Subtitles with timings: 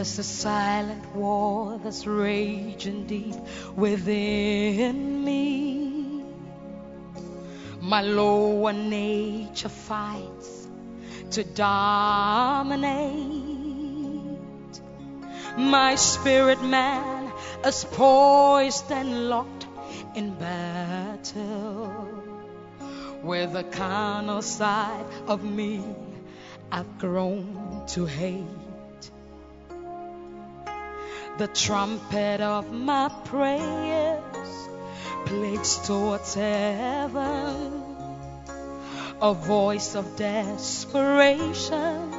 [0.00, 3.34] There's a silent war that's raging deep
[3.76, 6.24] within me.
[7.82, 10.68] My lower nature fights
[11.32, 12.40] to dominate.
[15.58, 17.30] My spirit man
[17.66, 19.66] is poised and locked
[20.14, 22.08] in battle.
[23.22, 25.84] With the carnal side of me
[26.72, 28.59] I've grown to hate
[31.38, 34.68] the trumpet of my prayers
[35.26, 37.82] plays towards heaven,
[39.20, 42.12] a voice of desperation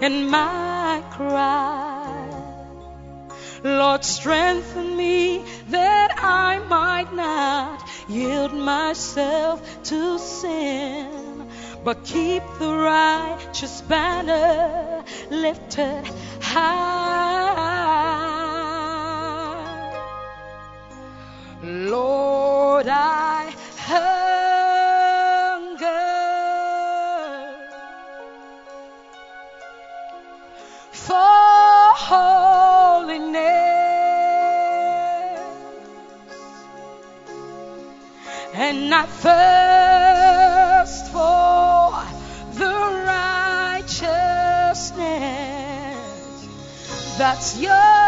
[0.00, 2.46] in my cry.
[3.64, 11.48] Lord, strengthen me that I might not yield myself to sin,
[11.84, 16.06] but keep the righteous banner lifted
[16.40, 18.15] high.
[21.66, 24.22] Lord, I hunger
[30.92, 33.40] for holiness,
[38.54, 41.90] and I thirst for
[42.60, 42.74] the
[43.74, 43.98] righteousness
[47.18, 48.05] that's yours.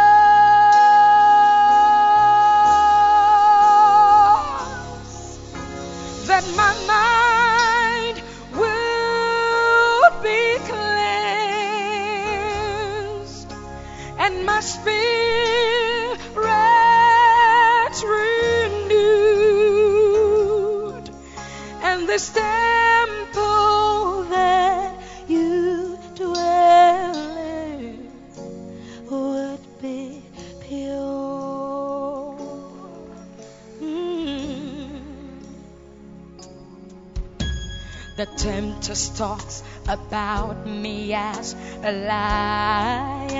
[38.88, 43.34] Tempter talks about me as a lion,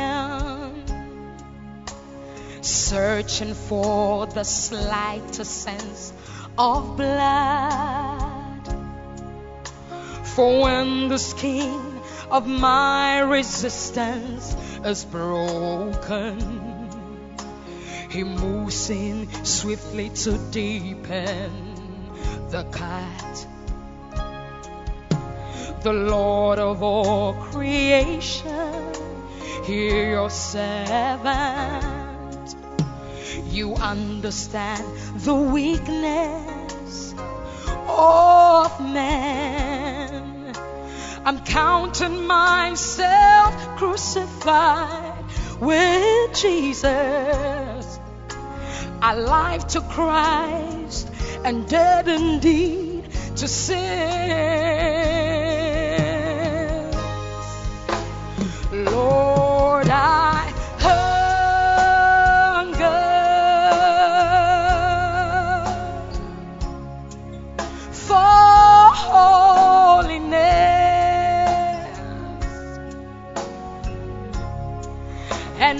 [2.60, 6.12] searching for the slightest sense
[6.58, 8.66] of blood.
[10.34, 14.54] For when the skin of my resistance
[14.84, 16.88] is broken,
[18.10, 21.50] he moves in swiftly to deepen
[22.50, 23.47] the cut
[25.82, 28.92] the Lord of all creation,
[29.64, 31.88] hear your servant.
[33.50, 34.84] You understand
[35.20, 37.14] the weakness
[37.86, 40.54] of man.
[41.24, 45.24] I'm counting myself crucified
[45.60, 48.00] with Jesus.
[49.00, 51.08] Alive to Christ
[51.44, 53.04] and dead indeed
[53.36, 54.67] to sin.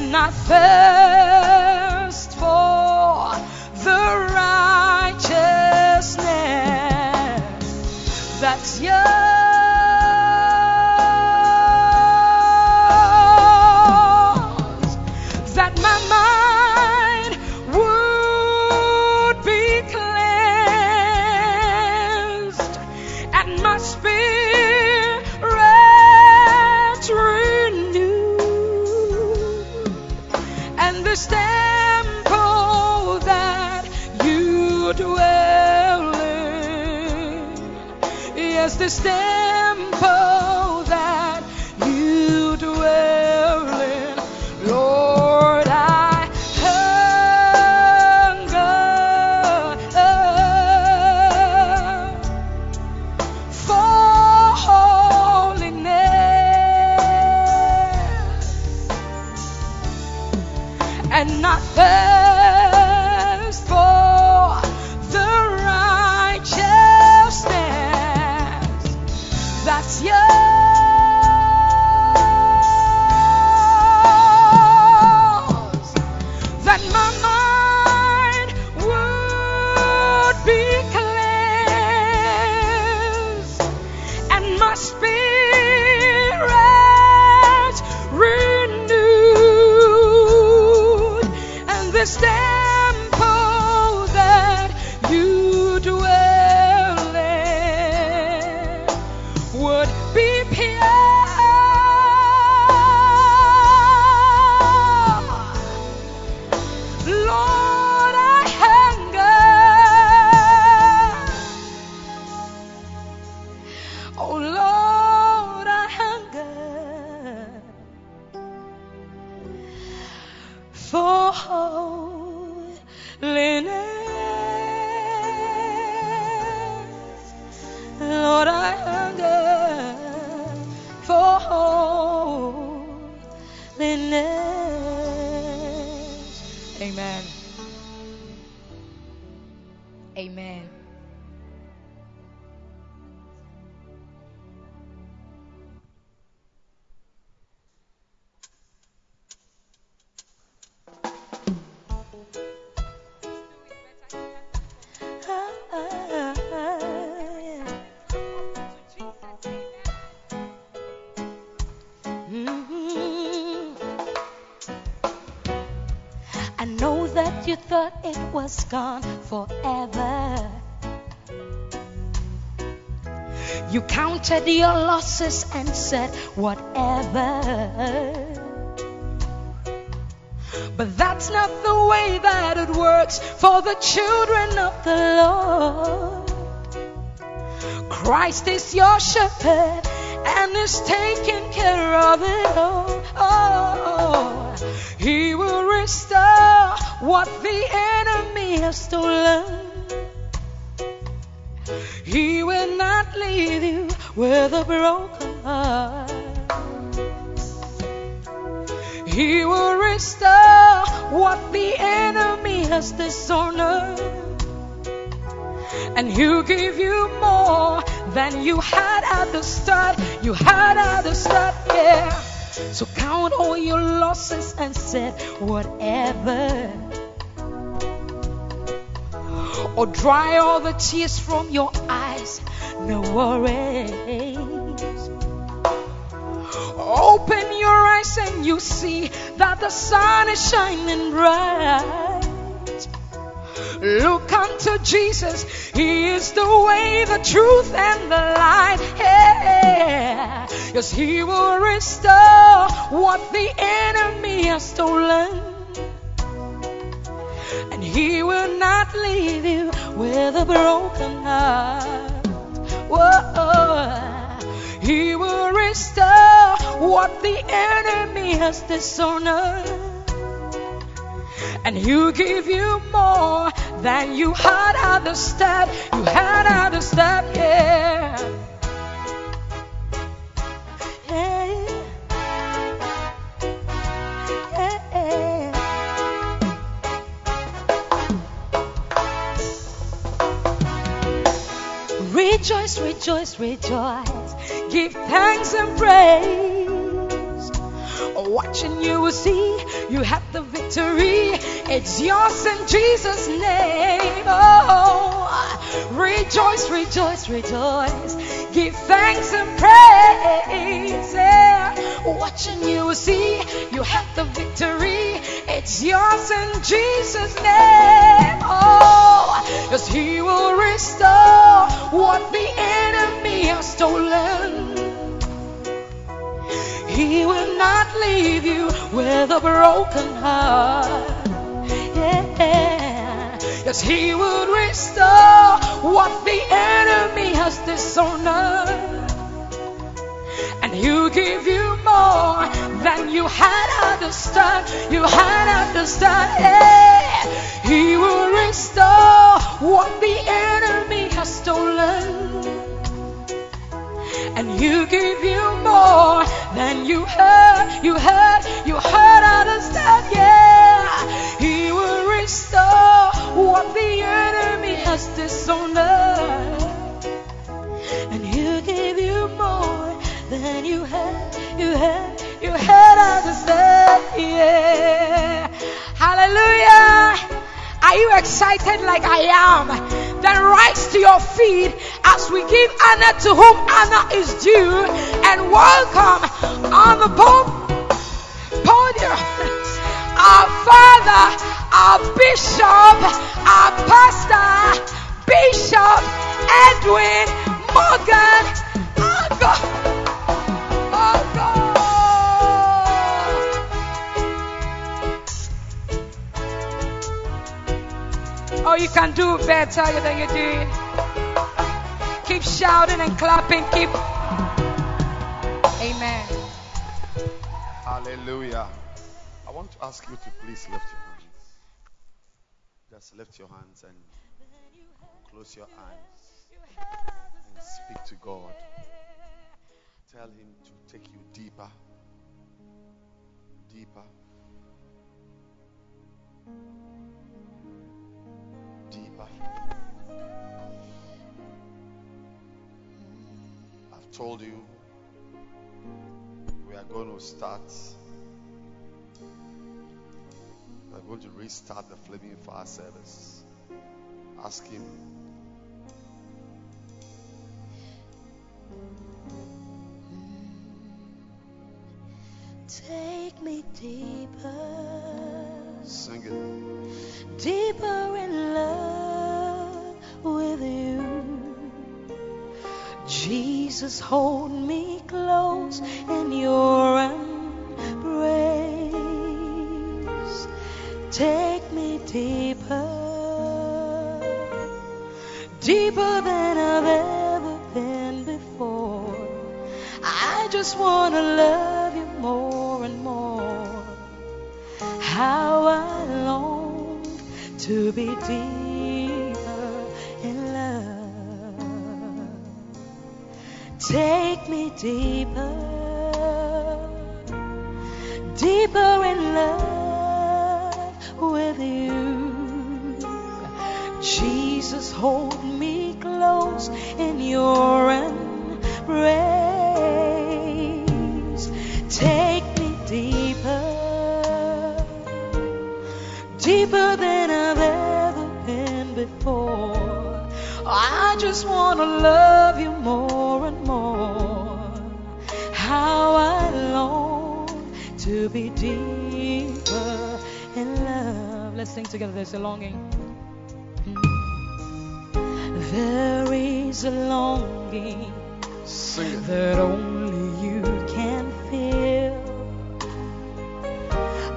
[0.01, 1.35] And I
[167.69, 170.51] thought it was gone forever.
[173.71, 177.43] You counted your losses and said, whatever.
[180.77, 186.31] But that's not the way that it works for the children of the Lord.
[187.91, 189.83] Christ is your shepherd
[190.25, 193.03] and is taking care of it all.
[193.17, 193.68] Oh,
[197.09, 199.43] what the enemy has stolen.
[202.05, 206.11] He will not leave you with a broken heart.
[209.09, 210.85] He will restore
[211.21, 213.99] what the enemy has dishonored.
[215.97, 217.83] And he'll give you more
[218.13, 219.97] than you had at the start.
[220.23, 222.11] You had at the start, yeah.
[222.73, 226.78] So count all your losses and said, whatever.
[229.79, 232.41] Or dry all the tears from your eyes.
[232.81, 234.37] No worries.
[236.77, 242.29] Open your eyes and you see that the sun is shining bright.
[243.81, 245.45] Look unto Jesus.
[245.71, 248.79] He is the way, the truth, and the light.
[248.99, 250.49] Yeah.
[250.75, 255.41] Yes, He will restore what the enemy has stolen.
[257.71, 259.68] And He will not leave you
[259.99, 262.27] with a broken heart.
[262.89, 264.39] Whoa.
[264.81, 269.69] He will restore what the enemy has dishonored.
[271.65, 273.51] And he'll give you more
[273.83, 274.77] than you had
[275.17, 275.69] start.
[275.93, 277.25] You had yeah.
[277.35, 277.88] Yeah.
[292.31, 294.35] Rejoice, rejoice, rejoice.
[294.71, 297.51] Give thanks and praise.
[298.15, 299.59] Watching you will see
[299.89, 301.31] you have the victory.
[301.75, 304.25] It's yours in Jesus' name.
[304.27, 308.15] Oh, rejoice, rejoice, rejoice.
[308.53, 311.15] Give thanks and praise.
[312.05, 313.41] Watching you see
[313.73, 315.21] you have the victory.
[315.49, 318.39] It's yours in Jesus' name.
[318.43, 324.77] Oh, yes, He will restore what the enemy has stolen.
[326.89, 331.27] He will not leave you with a broken heart.
[331.95, 332.19] Yeah.
[333.69, 335.59] Yes, He will restore
[335.93, 338.98] what the enemy has dishonored
[340.79, 342.47] you give you more
[342.87, 344.93] than you had understood.
[344.93, 346.29] You had understood.
[346.39, 347.09] Yeah.
[347.65, 352.29] He will restore what the enemy has stolen.
[354.37, 360.05] And you give you more than you heard, you heard, you heard, understood.
[360.13, 366.68] Yeah, He will restore what the enemy has dishonored.
[370.31, 374.05] You had, you had understand.
[374.17, 375.49] Yeah.
[375.95, 377.17] Hallelujah.
[377.83, 379.69] Are you excited like I am?
[380.21, 384.85] Then rise to your feet as we give honor to whom honor is due
[385.25, 386.23] and welcome
[386.75, 387.09] on the
[388.65, 389.19] podium
[390.19, 391.25] our Father,
[391.73, 392.99] our Bishop,
[393.49, 394.93] our Pastor,
[395.25, 396.03] Bishop
[396.69, 397.29] Edwin
[397.73, 398.69] Morgan.
[399.41, 399.98] God.
[408.71, 410.69] Oh you can do better than you're doing.
[412.27, 413.65] Keep shouting and clapping.
[413.73, 413.89] Keep.
[415.81, 416.27] Amen.
[417.85, 418.69] Hallelujah.
[419.47, 421.47] I want to ask you to please lift your hands.
[422.91, 423.97] Just lift your hands and
[425.31, 426.47] close your eyes
[427.55, 428.55] and speak to God.
[430.11, 431.69] Tell Him to take you deeper,
[433.71, 434.03] deeper,
[438.91, 439.29] deeper.
[443.93, 444.65] I've told you
[446.67, 447.71] we are going to start.
[450.91, 453.45] We're going to restart the Flaming Fire service.
[454.43, 454.83] Ask Him.
[462.87, 464.55] Take me deeper,
[465.85, 467.39] Sing it.
[467.43, 471.05] deeper in love with you.
[473.07, 478.19] Jesus, hold me close in your embrace.
[481.11, 482.89] Take me deeper,
[485.61, 489.17] deeper than I've ever been before.
[490.05, 491.88] I just want to love
[497.69, 499.85] to be deeper
[500.23, 501.61] in love.
[503.79, 505.68] Take me deeper,
[542.29, 542.43] sing.
[542.43, 542.77] There's a longing.
[543.87, 545.71] Mm.
[545.73, 548.13] There is a longing
[548.65, 552.15] Sing that only you can feel.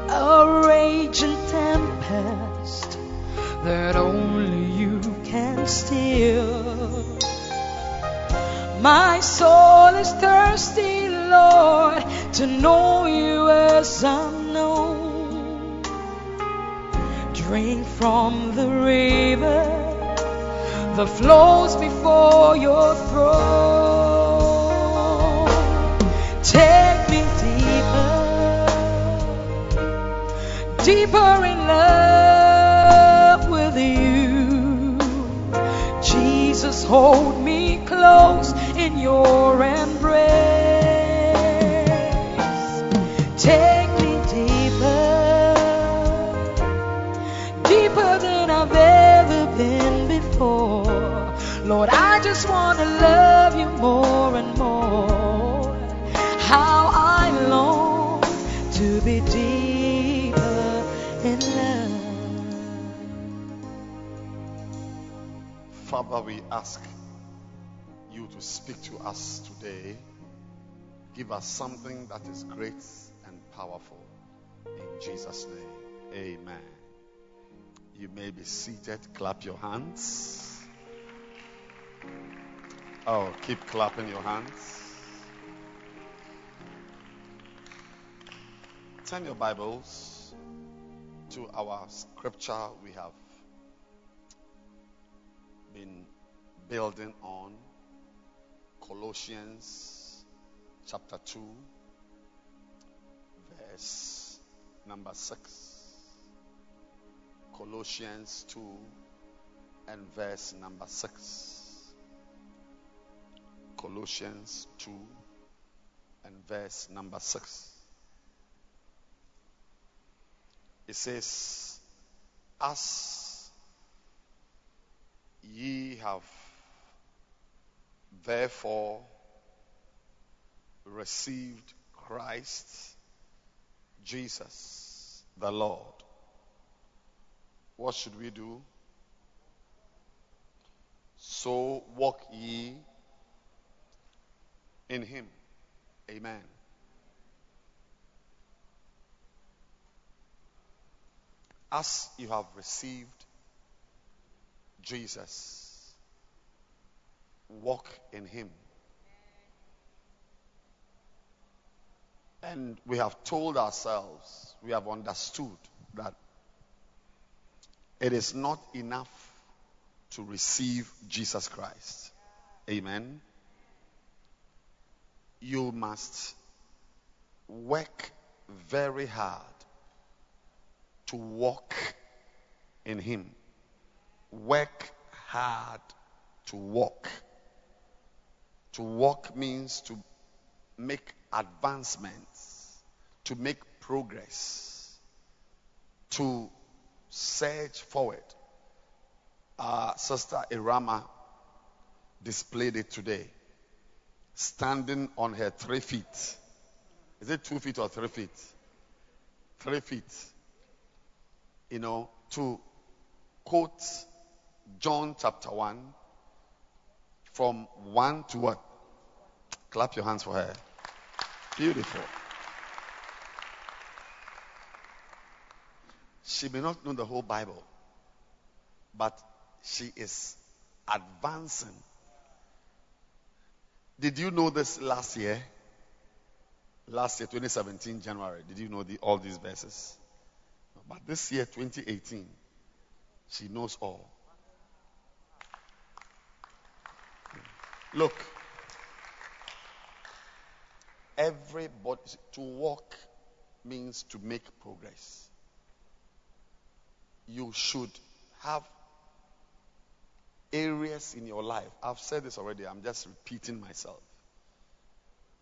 [0.09, 2.97] A raging tempest
[3.65, 7.03] that only you can still.
[8.79, 15.00] My soul is thirsty, Lord, to know you as I'm known.
[17.51, 19.63] Drink from the river
[20.95, 24.39] that flows before your throne.
[26.43, 28.67] Take me deeper,
[30.85, 34.97] deeper in love with you.
[36.01, 40.60] Jesus, hold me close in your embrace.
[66.11, 66.81] Father, we ask
[68.11, 69.95] you to speak to us today.
[71.15, 72.83] Give us something that is great
[73.25, 74.05] and powerful.
[74.65, 76.63] In Jesus' name, amen.
[77.95, 78.99] You may be seated.
[79.13, 80.59] Clap your hands.
[83.07, 84.93] Oh, keep clapping your hands.
[89.05, 90.35] Turn your Bibles
[91.29, 93.13] to our scripture we have
[95.73, 96.05] been
[96.69, 97.53] building on
[98.85, 100.25] Colossians
[100.85, 101.39] chapter 2,
[103.57, 104.39] verse
[104.87, 105.81] number 6.
[107.57, 108.59] Colossians 2
[109.87, 111.93] and verse number 6.
[113.77, 114.91] Colossians 2
[116.25, 117.71] and verse number 6.
[120.87, 121.79] It says,
[122.59, 123.30] As
[125.43, 126.23] ye have
[128.25, 129.01] therefore
[130.85, 132.95] received Christ
[134.03, 136.03] Jesus the Lord,
[137.77, 138.61] what should we do?
[141.17, 142.75] So walk ye
[144.89, 145.25] in him.
[146.09, 146.41] Amen.
[151.71, 153.25] As you have received
[154.81, 155.93] Jesus,
[157.49, 158.49] walk in him.
[162.43, 165.57] And we have told ourselves, we have understood
[165.93, 166.15] that
[167.99, 169.31] it is not enough
[170.11, 172.11] to receive Jesus Christ.
[172.69, 173.21] Amen.
[175.39, 176.35] You must
[177.47, 178.11] work
[178.69, 179.41] very hard
[181.07, 181.73] to walk
[182.85, 183.29] in Him.
[184.31, 184.91] Work
[185.27, 185.81] hard
[186.47, 187.09] to walk.
[188.73, 189.97] To walk means to
[190.77, 192.77] make advancements,
[193.25, 194.97] to make progress,
[196.11, 196.49] to
[197.09, 198.23] surge forward.
[199.59, 201.03] Uh, Sister Irama
[202.23, 203.27] displayed it today,
[204.33, 206.35] standing on her three feet.
[207.19, 208.29] Is it two feet or three feet?
[209.59, 210.15] Three feet.
[211.69, 212.59] You know, to
[213.43, 213.83] quote
[214.79, 215.93] John chapter 1
[217.33, 218.61] from 1 to what?
[219.69, 220.53] Clap your hands for her.
[221.57, 222.01] Beautiful.
[226.23, 227.63] She may not know the whole Bible,
[228.97, 229.17] but
[229.63, 230.35] she is
[230.87, 231.75] advancing.
[233.99, 235.41] Did you know this last year?
[236.87, 238.41] Last year, 2017, January.
[238.47, 239.95] Did you know the, all these verses?
[240.89, 242.25] But this year, 2018,
[243.29, 244.09] she knows all.
[247.93, 248.13] Look,
[251.17, 251.99] everybody,
[252.33, 252.95] to walk
[253.65, 255.29] means to make progress.
[257.27, 257.91] You should
[258.39, 258.63] have
[260.53, 261.69] areas in your life.
[261.83, 263.99] I've said this already, I'm just repeating myself.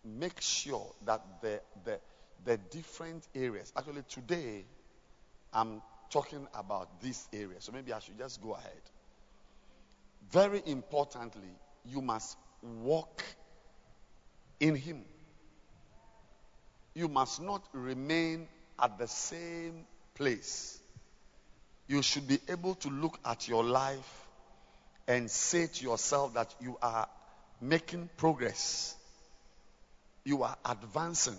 [0.04, 2.00] Make sure that the, the,
[2.44, 4.64] the different areas, actually, today,
[5.52, 7.60] I'm talking about this area.
[7.60, 8.82] So maybe I should just go ahead.
[10.32, 13.22] Very importantly, you must walk
[14.58, 15.04] in Him.
[16.94, 20.78] You must not remain at the same place.
[21.88, 24.28] You should be able to look at your life
[25.08, 27.08] and say to yourself that you are
[27.60, 28.94] making progress,
[30.24, 31.36] you are advancing,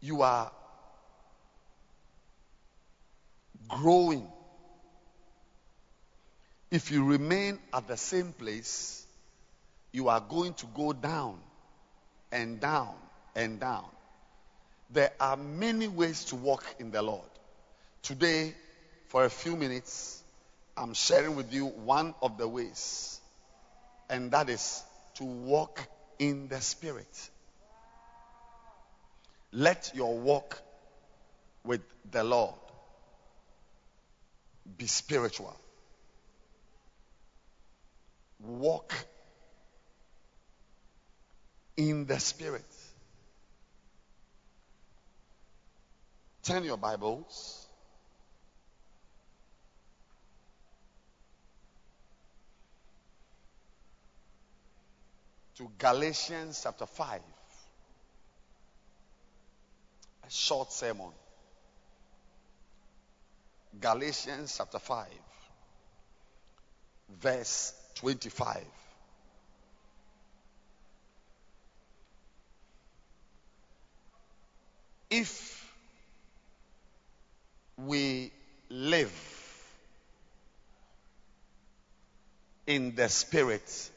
[0.00, 0.50] you are
[3.68, 4.26] growing.
[6.72, 9.06] If you remain at the same place,
[9.92, 11.38] you are going to go down
[12.32, 12.94] and down
[13.36, 13.84] and down.
[14.90, 17.28] There are many ways to walk in the Lord.
[18.00, 18.54] Today,
[19.08, 20.22] for a few minutes,
[20.74, 23.20] I'm sharing with you one of the ways,
[24.08, 24.82] and that is
[25.16, 25.86] to walk
[26.18, 27.30] in the Spirit.
[29.52, 30.58] Let your walk
[31.64, 32.54] with the Lord
[34.78, 35.54] be spiritual.
[38.42, 38.92] Walk
[41.76, 42.64] in the Spirit.
[46.42, 47.66] Turn your Bibles.
[55.56, 57.20] To Galatians chapter 5.
[60.26, 61.12] A short sermon.
[63.80, 65.06] Galatians chapter 5,
[67.08, 68.64] verse 25.
[75.10, 75.72] If
[77.76, 78.32] we
[78.70, 79.12] live
[82.66, 83.90] in the Spirit,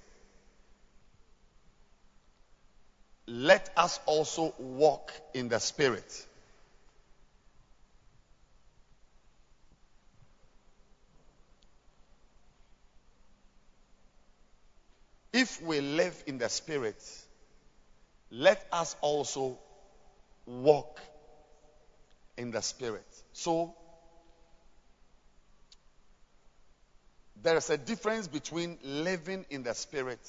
[3.27, 6.25] let us also walk in the Spirit.
[15.35, 16.95] If we live in the Spirit,
[18.31, 19.59] let us also
[20.45, 21.01] walk
[22.37, 23.05] in the Spirit.
[23.33, 23.75] So,
[27.43, 30.21] there is a difference between living in the Spirit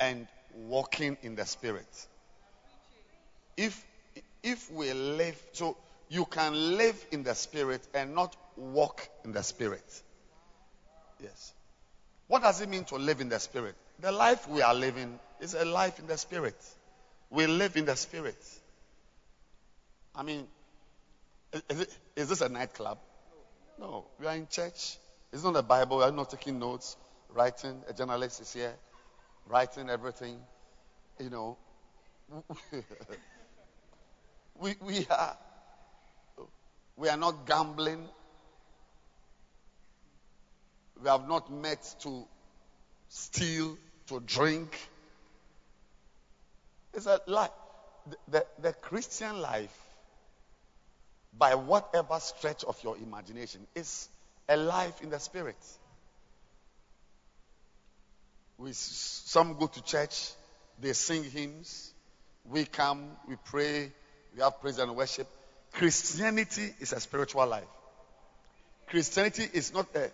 [0.00, 2.06] and walking in the spirit.
[3.56, 3.84] If
[4.42, 5.76] if we live so
[6.08, 10.02] you can live in the spirit and not walk in the spirit.
[11.22, 11.52] Yes.
[12.30, 13.74] What does it mean to live in the spirit?
[13.98, 16.54] The life we are living is a life in the spirit.
[17.28, 18.40] We live in the spirit.
[20.14, 20.46] I mean,
[21.68, 22.98] is, it, is this a nightclub?
[23.80, 24.96] No, we are in church.
[25.32, 25.98] It's not a Bible.
[25.98, 26.96] We are not taking notes,
[27.34, 27.82] writing.
[27.88, 28.74] A journalist is here,
[29.48, 30.38] writing everything.
[31.18, 31.56] You know,
[34.60, 35.36] we, we are
[36.96, 38.08] we are not gambling.
[41.02, 42.26] We have not met to
[43.08, 43.76] steal,
[44.08, 44.76] to drink.
[46.92, 47.50] It's a life.
[48.08, 49.76] The, the, the Christian life,
[51.36, 54.08] by whatever stretch of your imagination, is
[54.48, 55.56] a life in the spirit.
[58.58, 60.32] We, some go to church,
[60.80, 61.92] they sing hymns.
[62.44, 63.92] We come, we pray,
[64.34, 65.28] we have praise and worship.
[65.72, 67.64] Christianity is a spiritual life.
[68.88, 70.10] Christianity is not a,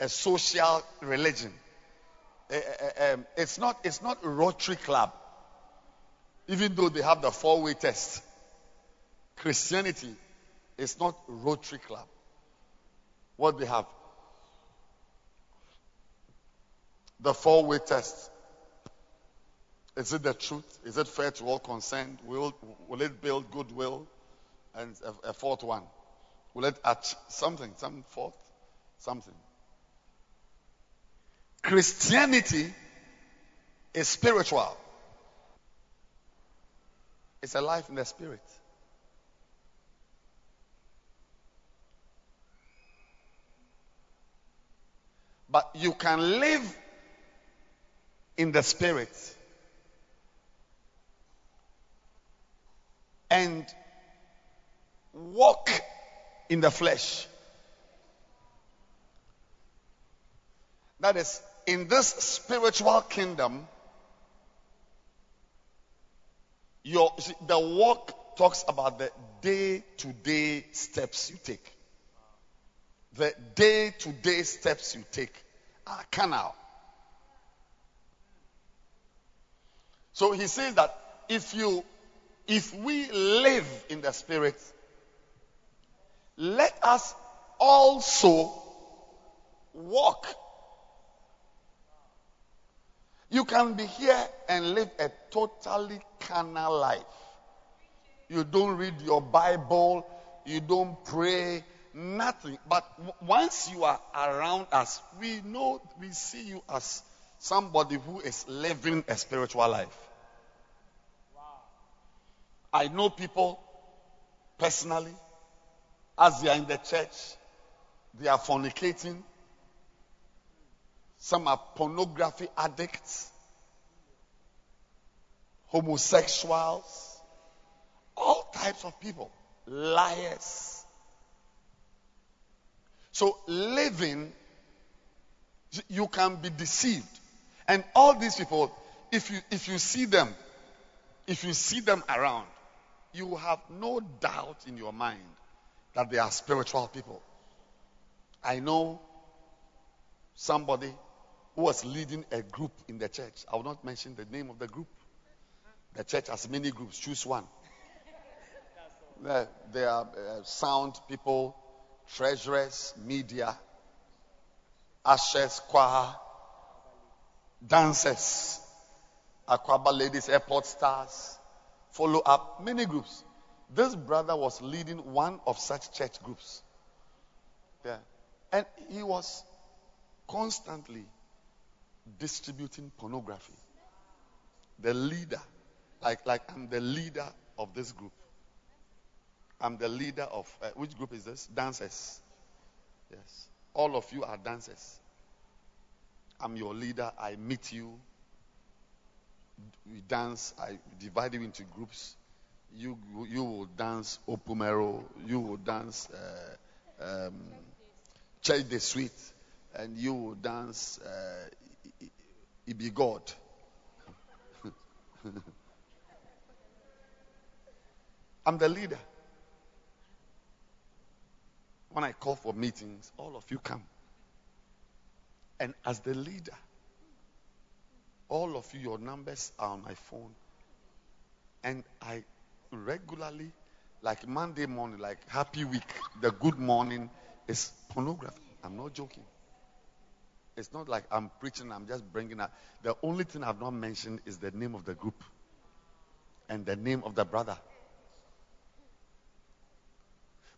[0.00, 1.52] a social religion.
[2.50, 5.12] Um, it's not it's not Rotary Club.
[6.48, 8.24] Even though they have the four-way test,
[9.36, 10.12] Christianity
[10.76, 12.06] is not a Rotary Club.
[13.36, 13.86] What they have,
[17.20, 18.30] the four-way test.
[19.96, 20.78] Is it the truth?
[20.84, 22.18] Is it fair to all concerned?
[22.24, 22.54] Will,
[22.88, 24.06] will it build goodwill?
[24.74, 25.82] And a, a fourth one.
[26.54, 27.72] Will it achieve something?
[27.76, 28.34] Some fourth?
[28.98, 29.34] Something.
[31.62, 32.72] Christianity
[33.94, 34.76] is spiritual.
[37.42, 38.42] It's a life in the spirit.
[45.48, 46.78] But you can live
[48.36, 49.36] in the spirit
[53.30, 53.66] and
[55.12, 55.70] walk
[56.48, 57.26] in the flesh.
[61.00, 63.64] That is, in this spiritual kingdom,
[66.82, 67.14] your,
[67.46, 69.08] the walk talks about the
[69.40, 71.72] day to day steps you take.
[73.16, 75.32] The day to day steps you take
[75.86, 76.56] are carnal.
[80.12, 80.92] So he says that
[81.28, 81.84] if you
[82.48, 84.60] if we live in the spirit,
[86.36, 87.14] let us
[87.60, 88.52] also
[89.72, 90.26] walk.
[93.30, 97.02] You can be here and live a totally carnal life.
[98.28, 100.06] You don't read your Bible,
[100.44, 101.64] you don't pray,
[101.94, 102.58] nothing.
[102.68, 102.84] But
[103.22, 107.02] once you are around us, we know, we see you as
[107.38, 109.96] somebody who is living a spiritual life.
[112.72, 113.60] I know people
[114.58, 115.14] personally,
[116.18, 117.34] as they are in the church,
[118.20, 119.22] they are fornicating.
[121.20, 123.30] Some are pornography addicts,
[125.66, 127.20] homosexuals,
[128.16, 129.30] all types of people,
[129.66, 130.82] liars.
[133.12, 134.32] So living,
[135.88, 137.06] you can be deceived.
[137.68, 138.74] And all these people,
[139.12, 140.34] if you if you see them,
[141.26, 142.46] if you see them around,
[143.12, 145.20] you have no doubt in your mind
[145.94, 147.20] that they are spiritual people.
[148.42, 149.00] I know
[150.34, 150.90] somebody
[151.54, 153.44] who was leading a group in the church.
[153.52, 154.86] I will not mention the name of the group.
[155.94, 156.98] The church has many groups.
[156.98, 157.44] Choose one.
[159.22, 161.54] There, are uh, sound people,
[162.14, 163.54] treasurers, media,
[165.04, 166.14] ushers, choir,
[167.66, 168.60] dancers,
[169.46, 171.36] Aquaba ladies, airport stars,
[171.90, 173.24] follow up, many groups.
[173.74, 176.62] This brother was leading one of such church groups.
[177.84, 177.98] Yeah.
[178.52, 179.44] And he was
[180.28, 181.04] constantly
[182.18, 183.54] distributing pornography.
[184.78, 185.40] The leader,
[186.02, 187.26] like, like I'm the leader
[187.58, 188.12] of this group.
[189.60, 191.46] I'm the leader of, uh, which group is this?
[191.46, 192.20] Dancers.
[193.10, 193.48] Yes.
[193.74, 194.98] All of you are dancers.
[196.40, 197.12] I'm your leader.
[197.18, 197.98] I meet you
[199.90, 200.54] we dance.
[200.58, 202.16] I divide you into groups.
[202.74, 202.96] You
[203.28, 205.02] you will dance Opumero.
[205.26, 207.34] You will dance uh, um,
[208.42, 209.12] Church the Sweet,
[209.74, 211.48] and you will dance uh,
[212.70, 213.22] Ibi God.
[218.46, 218.98] I'm the leader.
[221.90, 223.82] When I call for meetings, all of you come.
[225.60, 226.52] And as the leader,
[228.28, 230.34] All of you, your numbers are on my phone.
[231.64, 232.24] And I
[232.72, 233.52] regularly,
[234.02, 237.10] like Monday morning, like happy week, the good morning
[237.48, 238.42] is pornography.
[238.64, 239.24] I'm not joking.
[240.56, 242.52] It's not like I'm preaching, I'm just bringing up.
[242.82, 245.22] The only thing I've not mentioned is the name of the group
[246.48, 247.56] and the name of the brother.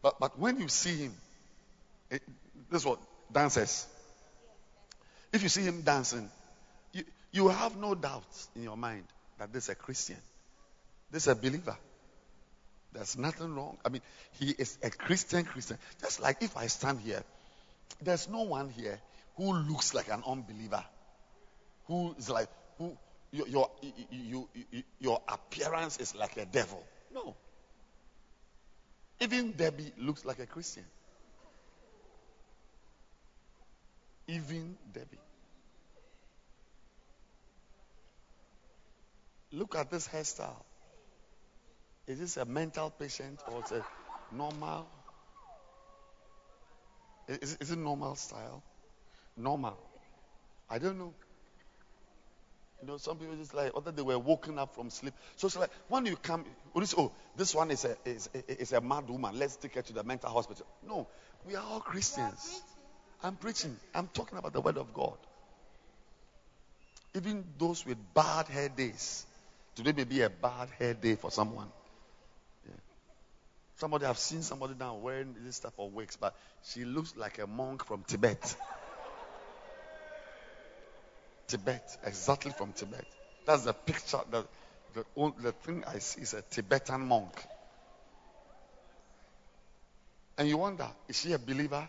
[0.00, 1.14] But, but when you see him,
[2.10, 2.22] it,
[2.70, 2.98] this is what
[3.30, 3.86] dancers.
[5.32, 6.28] If you see him dancing,
[6.92, 8.24] you, you have no doubt
[8.56, 9.04] in your mind
[9.38, 10.16] that this is a Christian.
[11.10, 11.76] This is a believer.
[12.92, 13.78] There's nothing wrong.
[13.84, 14.02] I mean,
[14.32, 15.78] he is a Christian Christian.
[16.00, 17.22] Just like if I stand here,
[18.02, 18.98] there's no one here
[19.36, 20.84] who looks like an unbeliever.
[21.86, 22.96] Who is like who
[23.30, 23.70] your your,
[24.10, 26.82] you, you, your appearance is like a devil.
[27.12, 27.34] No.
[29.20, 30.84] Even Debbie looks like a Christian.
[34.28, 35.18] Even Debbie.
[39.52, 40.64] Look at this hairstyle.
[42.06, 43.84] Is this a mental patient or is it
[44.32, 44.88] normal?
[47.28, 48.62] Is, is it normal style?
[49.36, 49.76] Normal.
[50.68, 51.12] I don't know.
[52.80, 55.14] You know, some people just like whether they were woken up from sleep.
[55.36, 59.08] So it's like when you come, oh, this one is a is, is a mad
[59.08, 59.38] woman.
[59.38, 60.66] Let's take her to the mental hospital.
[60.86, 61.06] No,
[61.46, 62.60] we are all Christians.
[63.22, 63.76] I'm preaching.
[63.94, 65.16] I'm talking about the word of God.
[67.14, 69.26] Even those with bad hair days.
[69.76, 71.68] Today may be a bad hair day for someone.
[72.66, 72.74] Yeah.
[73.76, 77.46] Somebody I've seen somebody now wearing this stuff for wigs, but she looks like a
[77.46, 78.56] monk from Tibet.
[81.52, 83.04] Tibet, exactly from Tibet.
[83.44, 84.20] That's the picture.
[84.30, 84.46] The,
[84.94, 87.44] the, the thing I see is a Tibetan monk.
[90.38, 91.86] And you wonder, is she a believer?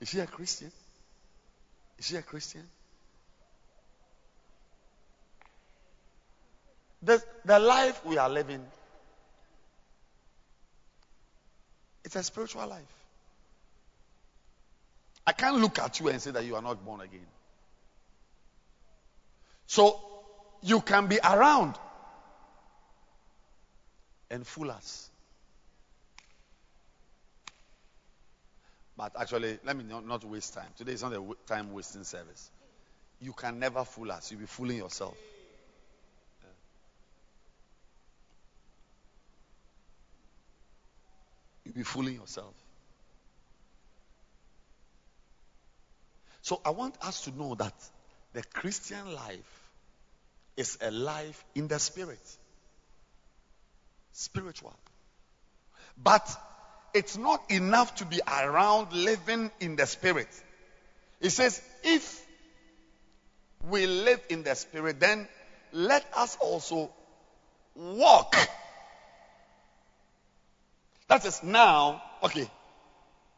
[0.00, 0.72] Is she a Christian?
[1.98, 2.62] Is she a Christian?
[7.02, 8.64] The, the life we are living,
[12.06, 12.82] it's a spiritual life.
[15.26, 17.26] I can't look at you and say that you are not born again.
[19.72, 19.98] So
[20.60, 21.76] you can be around
[24.30, 25.08] and fool us.
[28.98, 30.68] But actually, let me not, not waste time.
[30.76, 32.50] Today is not a time wasting service.
[33.18, 34.30] You can never fool us.
[34.30, 35.16] You'll be fooling yourself.
[41.64, 42.52] You'll be fooling yourself.
[46.42, 47.72] So I want us to know that
[48.34, 49.61] the Christian life
[50.56, 52.20] is a life in the spirit.
[54.12, 54.74] Spiritual.
[56.02, 56.28] But
[56.94, 60.28] it's not enough to be around living in the spirit.
[61.20, 62.26] It says, if
[63.68, 65.28] we live in the spirit, then
[65.72, 66.90] let us also
[67.74, 68.36] walk.
[71.08, 72.50] That is now, okay,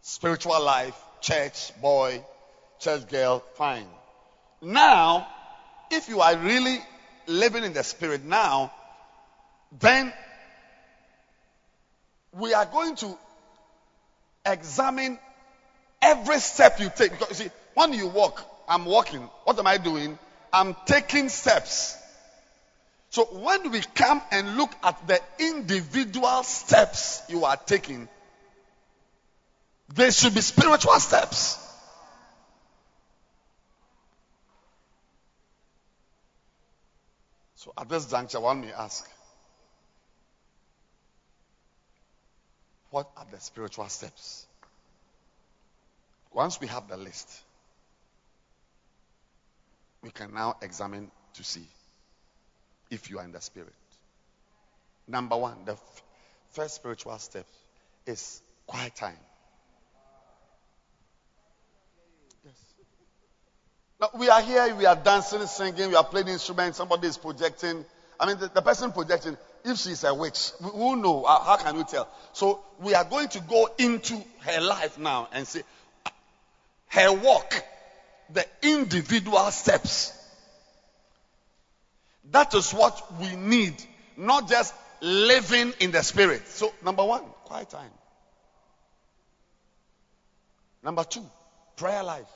[0.00, 2.24] spiritual life, church boy,
[2.78, 3.86] church girl, fine.
[4.60, 5.26] Now,
[5.90, 6.78] if you are really
[7.26, 8.72] living in the spirit now,
[9.78, 10.12] then
[12.32, 13.16] we are going to
[14.44, 15.18] examine
[16.02, 17.12] every step you take.
[17.12, 19.20] Because you see, when you walk, I'm walking.
[19.44, 20.18] What am I doing?
[20.52, 21.96] I'm taking steps.
[23.10, 28.08] So when we come and look at the individual steps you are taking,
[29.94, 31.63] they should be spiritual steps.
[37.64, 39.10] So at this juncture, one may ask,
[42.90, 44.46] what are the spiritual steps?
[46.30, 47.30] Once we have the list,
[50.02, 51.66] we can now examine to see
[52.90, 53.72] if you are in the spirit.
[55.08, 56.02] Number one, the f-
[56.50, 57.46] first spiritual step
[58.04, 59.16] is quiet time.
[64.18, 67.84] We are here, we are dancing, singing, we are playing instruments, somebody is projecting.
[68.18, 71.24] I mean, the, the person projecting, if she's a witch, we will know.
[71.24, 72.08] How can we tell?
[72.32, 75.62] So, we are going to go into her life now and see
[76.88, 77.54] her walk,
[78.30, 80.12] the individual steps.
[82.30, 83.74] That is what we need,
[84.16, 86.48] not just living in the spirit.
[86.48, 87.90] So, number one, quiet time.
[90.82, 91.24] Number two,
[91.76, 92.26] prayer life.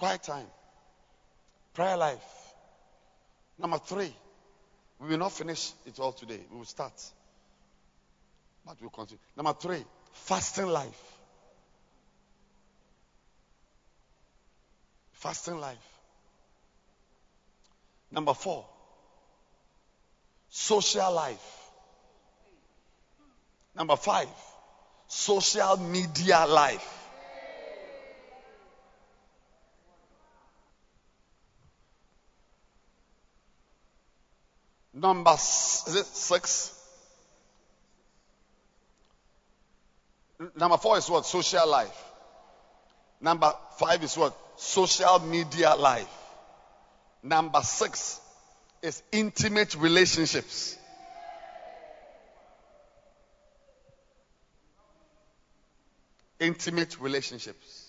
[0.00, 0.46] Quiet time.
[1.74, 2.24] Prayer life.
[3.58, 4.10] Number three,
[4.98, 6.40] we will not finish it all today.
[6.50, 6.94] We will start.
[8.64, 9.18] But we'll continue.
[9.36, 10.98] Number three, fasting life.
[15.12, 15.76] Fasting life.
[18.10, 18.64] Number four,
[20.48, 21.68] social life.
[23.76, 24.28] Number five,
[25.08, 26.99] social media life.
[34.92, 36.76] Number six.
[40.56, 41.26] Number four is what?
[41.26, 42.04] Social life.
[43.20, 44.36] Number five is what?
[44.56, 46.08] Social media life.
[47.22, 48.20] Number six
[48.82, 50.76] is intimate relationships.
[56.40, 57.79] Intimate relationships.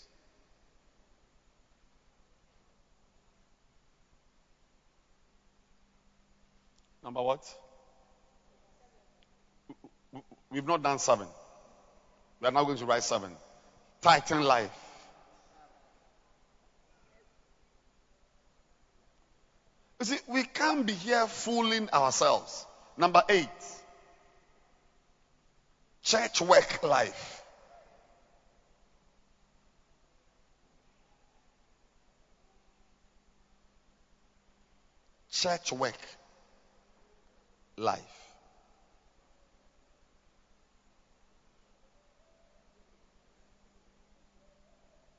[7.03, 7.43] Number what?
[10.51, 11.27] We've not done seven.
[12.39, 13.31] We are now going to write seven.
[14.01, 14.71] Tithing life.
[19.99, 22.65] You see, we can't be here fooling ourselves.
[22.97, 23.47] Number eight,
[26.03, 27.43] church work life.
[35.29, 35.97] Church work
[37.77, 38.21] life.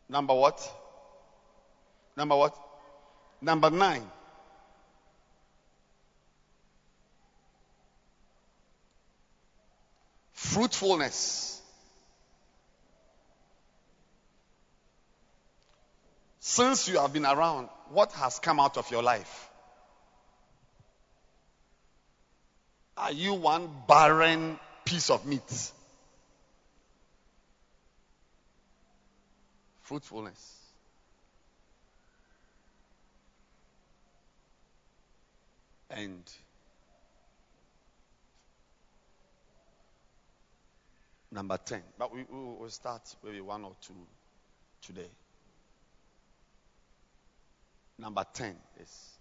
[0.09, 0.61] Number what?
[2.17, 2.55] Number what?
[3.41, 4.07] Number nine.
[10.33, 11.63] Fruitfulness.
[16.41, 19.49] Since you have been around, what has come out of your life?
[22.97, 25.73] Are you one barren piece of meat?
[29.83, 30.59] Fruitfulness.
[35.91, 36.23] And
[41.31, 41.83] number 10.
[41.99, 43.95] But we will start maybe one or two
[44.81, 45.11] today.
[47.99, 49.12] Number 10 is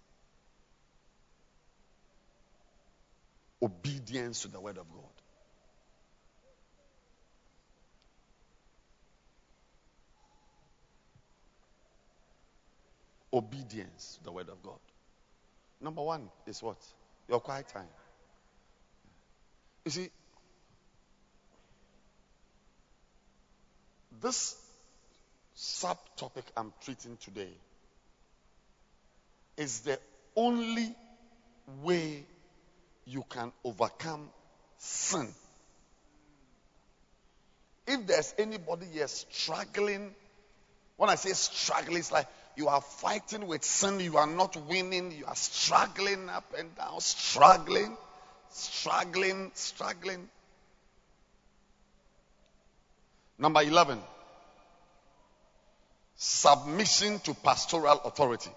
[3.62, 5.04] obedience to the word of God.
[13.32, 14.78] Obedience to the word of God.
[15.80, 16.76] Number one is what?
[17.28, 17.88] Your quiet time.
[19.84, 20.10] You see,
[24.20, 24.56] this
[25.56, 27.50] subtopic I'm treating today
[29.56, 29.98] is the
[30.36, 30.94] only
[31.82, 32.24] way
[33.06, 34.28] you can overcome
[34.78, 35.28] sin.
[37.86, 40.14] If there's anybody here struggling,
[40.96, 45.12] when I say struggling, it's like you are fighting with sin, you are not winning,
[45.12, 47.96] you are struggling up and down, struggling,
[48.50, 50.28] struggling, struggling.
[53.38, 53.98] Number 11,
[56.16, 58.50] submission to pastoral authority.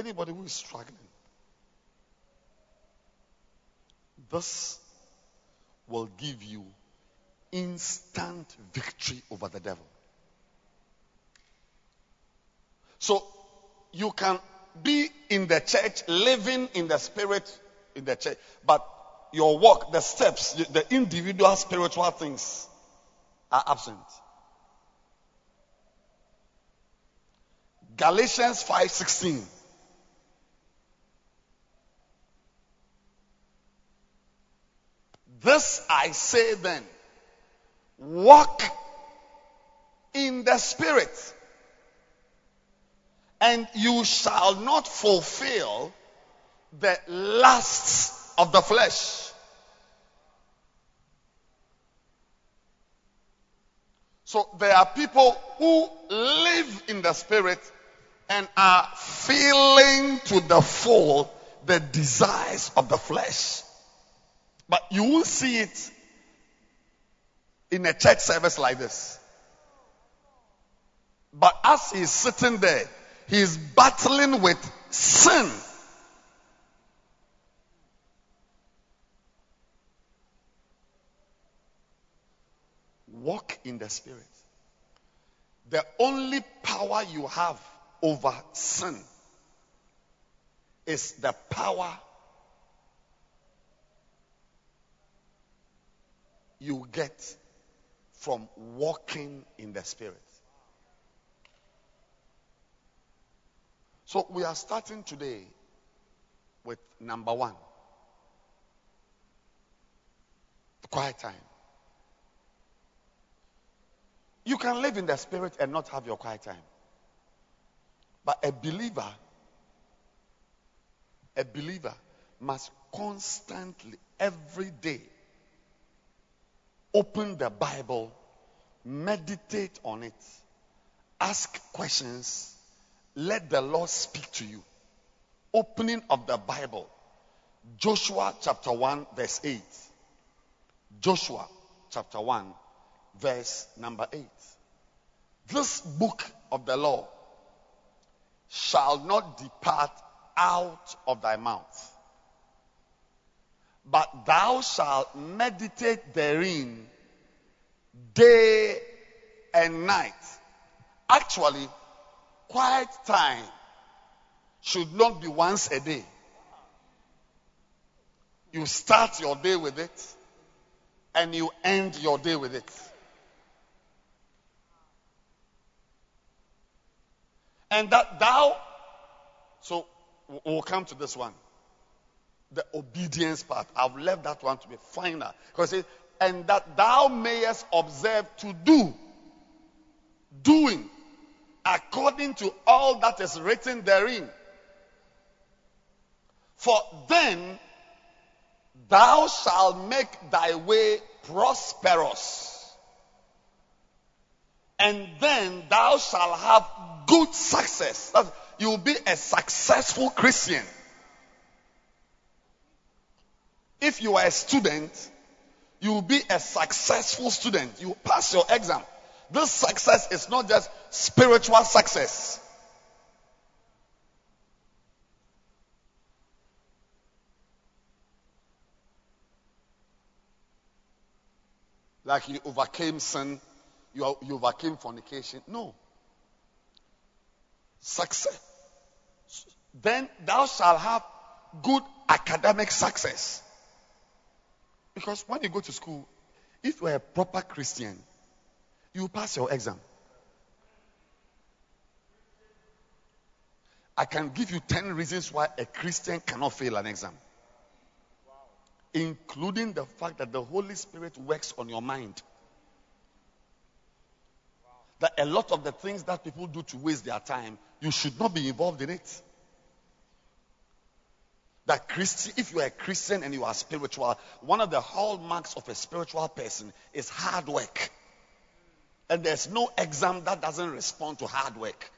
[0.00, 0.96] Anybody who is struggling,
[4.30, 4.78] this
[5.88, 6.64] will give you
[7.52, 9.84] instant victory over the devil.
[12.98, 13.26] So
[13.92, 14.38] you can
[14.82, 17.60] be in the church, living in the spirit
[17.94, 18.82] in the church, but
[19.34, 22.66] your work, the steps, the individual spiritual things
[23.52, 23.98] are absent.
[27.98, 29.59] Galatians 5:16
[35.42, 36.82] This I say then
[37.98, 38.62] walk
[40.12, 41.34] in the Spirit,
[43.40, 45.92] and you shall not fulfill
[46.78, 49.30] the lusts of the flesh.
[54.24, 57.58] So there are people who live in the Spirit
[58.28, 61.32] and are feeling to the full
[61.66, 63.62] the desires of the flesh.
[64.70, 65.90] But you will see it
[67.72, 69.18] in a church service like this.
[71.32, 72.88] But as he's sitting there,
[73.28, 75.50] he's battling with sin.
[83.12, 84.22] Walk in the Spirit.
[85.68, 87.60] The only power you have
[88.02, 89.00] over sin
[90.86, 91.98] is the power
[96.60, 97.36] you get
[98.12, 100.20] from walking in the Spirit.
[104.04, 105.46] So we are starting today
[106.64, 107.54] with number one
[110.82, 111.34] the quiet time.
[114.44, 116.56] You can live in the Spirit and not have your quiet time.
[118.24, 119.06] But a believer,
[121.36, 121.94] a believer
[122.40, 125.02] must constantly, every day,
[126.94, 128.12] open the Bible,
[128.84, 130.12] meditate on it,
[131.20, 132.54] ask questions,
[133.14, 134.62] let the Lord speak to you.
[135.52, 136.88] Opening of the Bible.
[137.76, 139.60] Joshua chapter 1, verse 8.
[141.00, 141.46] Joshua
[141.90, 142.46] chapter 1,
[143.20, 144.24] verse number 8.
[145.48, 147.08] This book of the law
[148.48, 149.90] shall not depart
[150.36, 151.96] out of thy mouth,
[153.90, 156.86] but thou shalt meditate therein
[158.14, 158.80] day
[159.52, 160.12] and night.
[161.08, 161.68] Actually,
[162.48, 163.44] quiet time
[164.60, 166.04] should not be once a day.
[168.52, 170.14] You start your day with it
[171.14, 172.70] and you end your day with it.
[177.70, 178.56] And that thou,
[179.60, 179.86] so
[180.44, 181.32] we'll come to this one.
[182.52, 183.68] The obedience part.
[183.76, 185.32] I've left that one to be final.
[185.52, 185.86] Because it,
[186.20, 188.92] and that thou mayest observe to do,
[190.42, 190.88] doing,
[191.64, 194.28] according to all that is written therein.
[196.56, 196.78] For
[197.08, 197.58] then
[198.88, 202.74] thou shalt make thy way prosperous.
[204.78, 206.66] And then thou shalt have
[207.06, 208.12] good success.
[208.58, 210.62] You will be a successful Christian.
[213.80, 215.10] If you are a student,
[215.80, 217.80] you will be a successful student.
[217.80, 218.82] You pass your exam.
[219.30, 222.40] This success is not just spiritual success.
[232.04, 233.40] Like you overcame sin,
[233.94, 235.42] you, you overcame fornication.
[235.46, 235.74] No.
[237.80, 238.40] Success.
[239.80, 241.04] Then thou shalt have
[241.62, 243.42] good academic success.
[244.94, 246.08] Because when you go to school,
[246.62, 247.98] if you are a proper Christian,
[248.92, 249.78] you pass your exam.
[253.96, 257.12] I can give you 10 reasons why a Christian cannot fail an exam,
[258.94, 262.22] including the fact that the Holy Spirit works on your mind.
[265.00, 268.18] That a lot of the things that people do to waste their time, you should
[268.18, 269.22] not be involved in it.
[271.70, 275.54] That Christian, if you are a Christian and you are spiritual, one of the hallmarks
[275.54, 277.92] of a spiritual person is hard work.
[279.08, 281.88] And there's no exam that doesn't respond to hard work.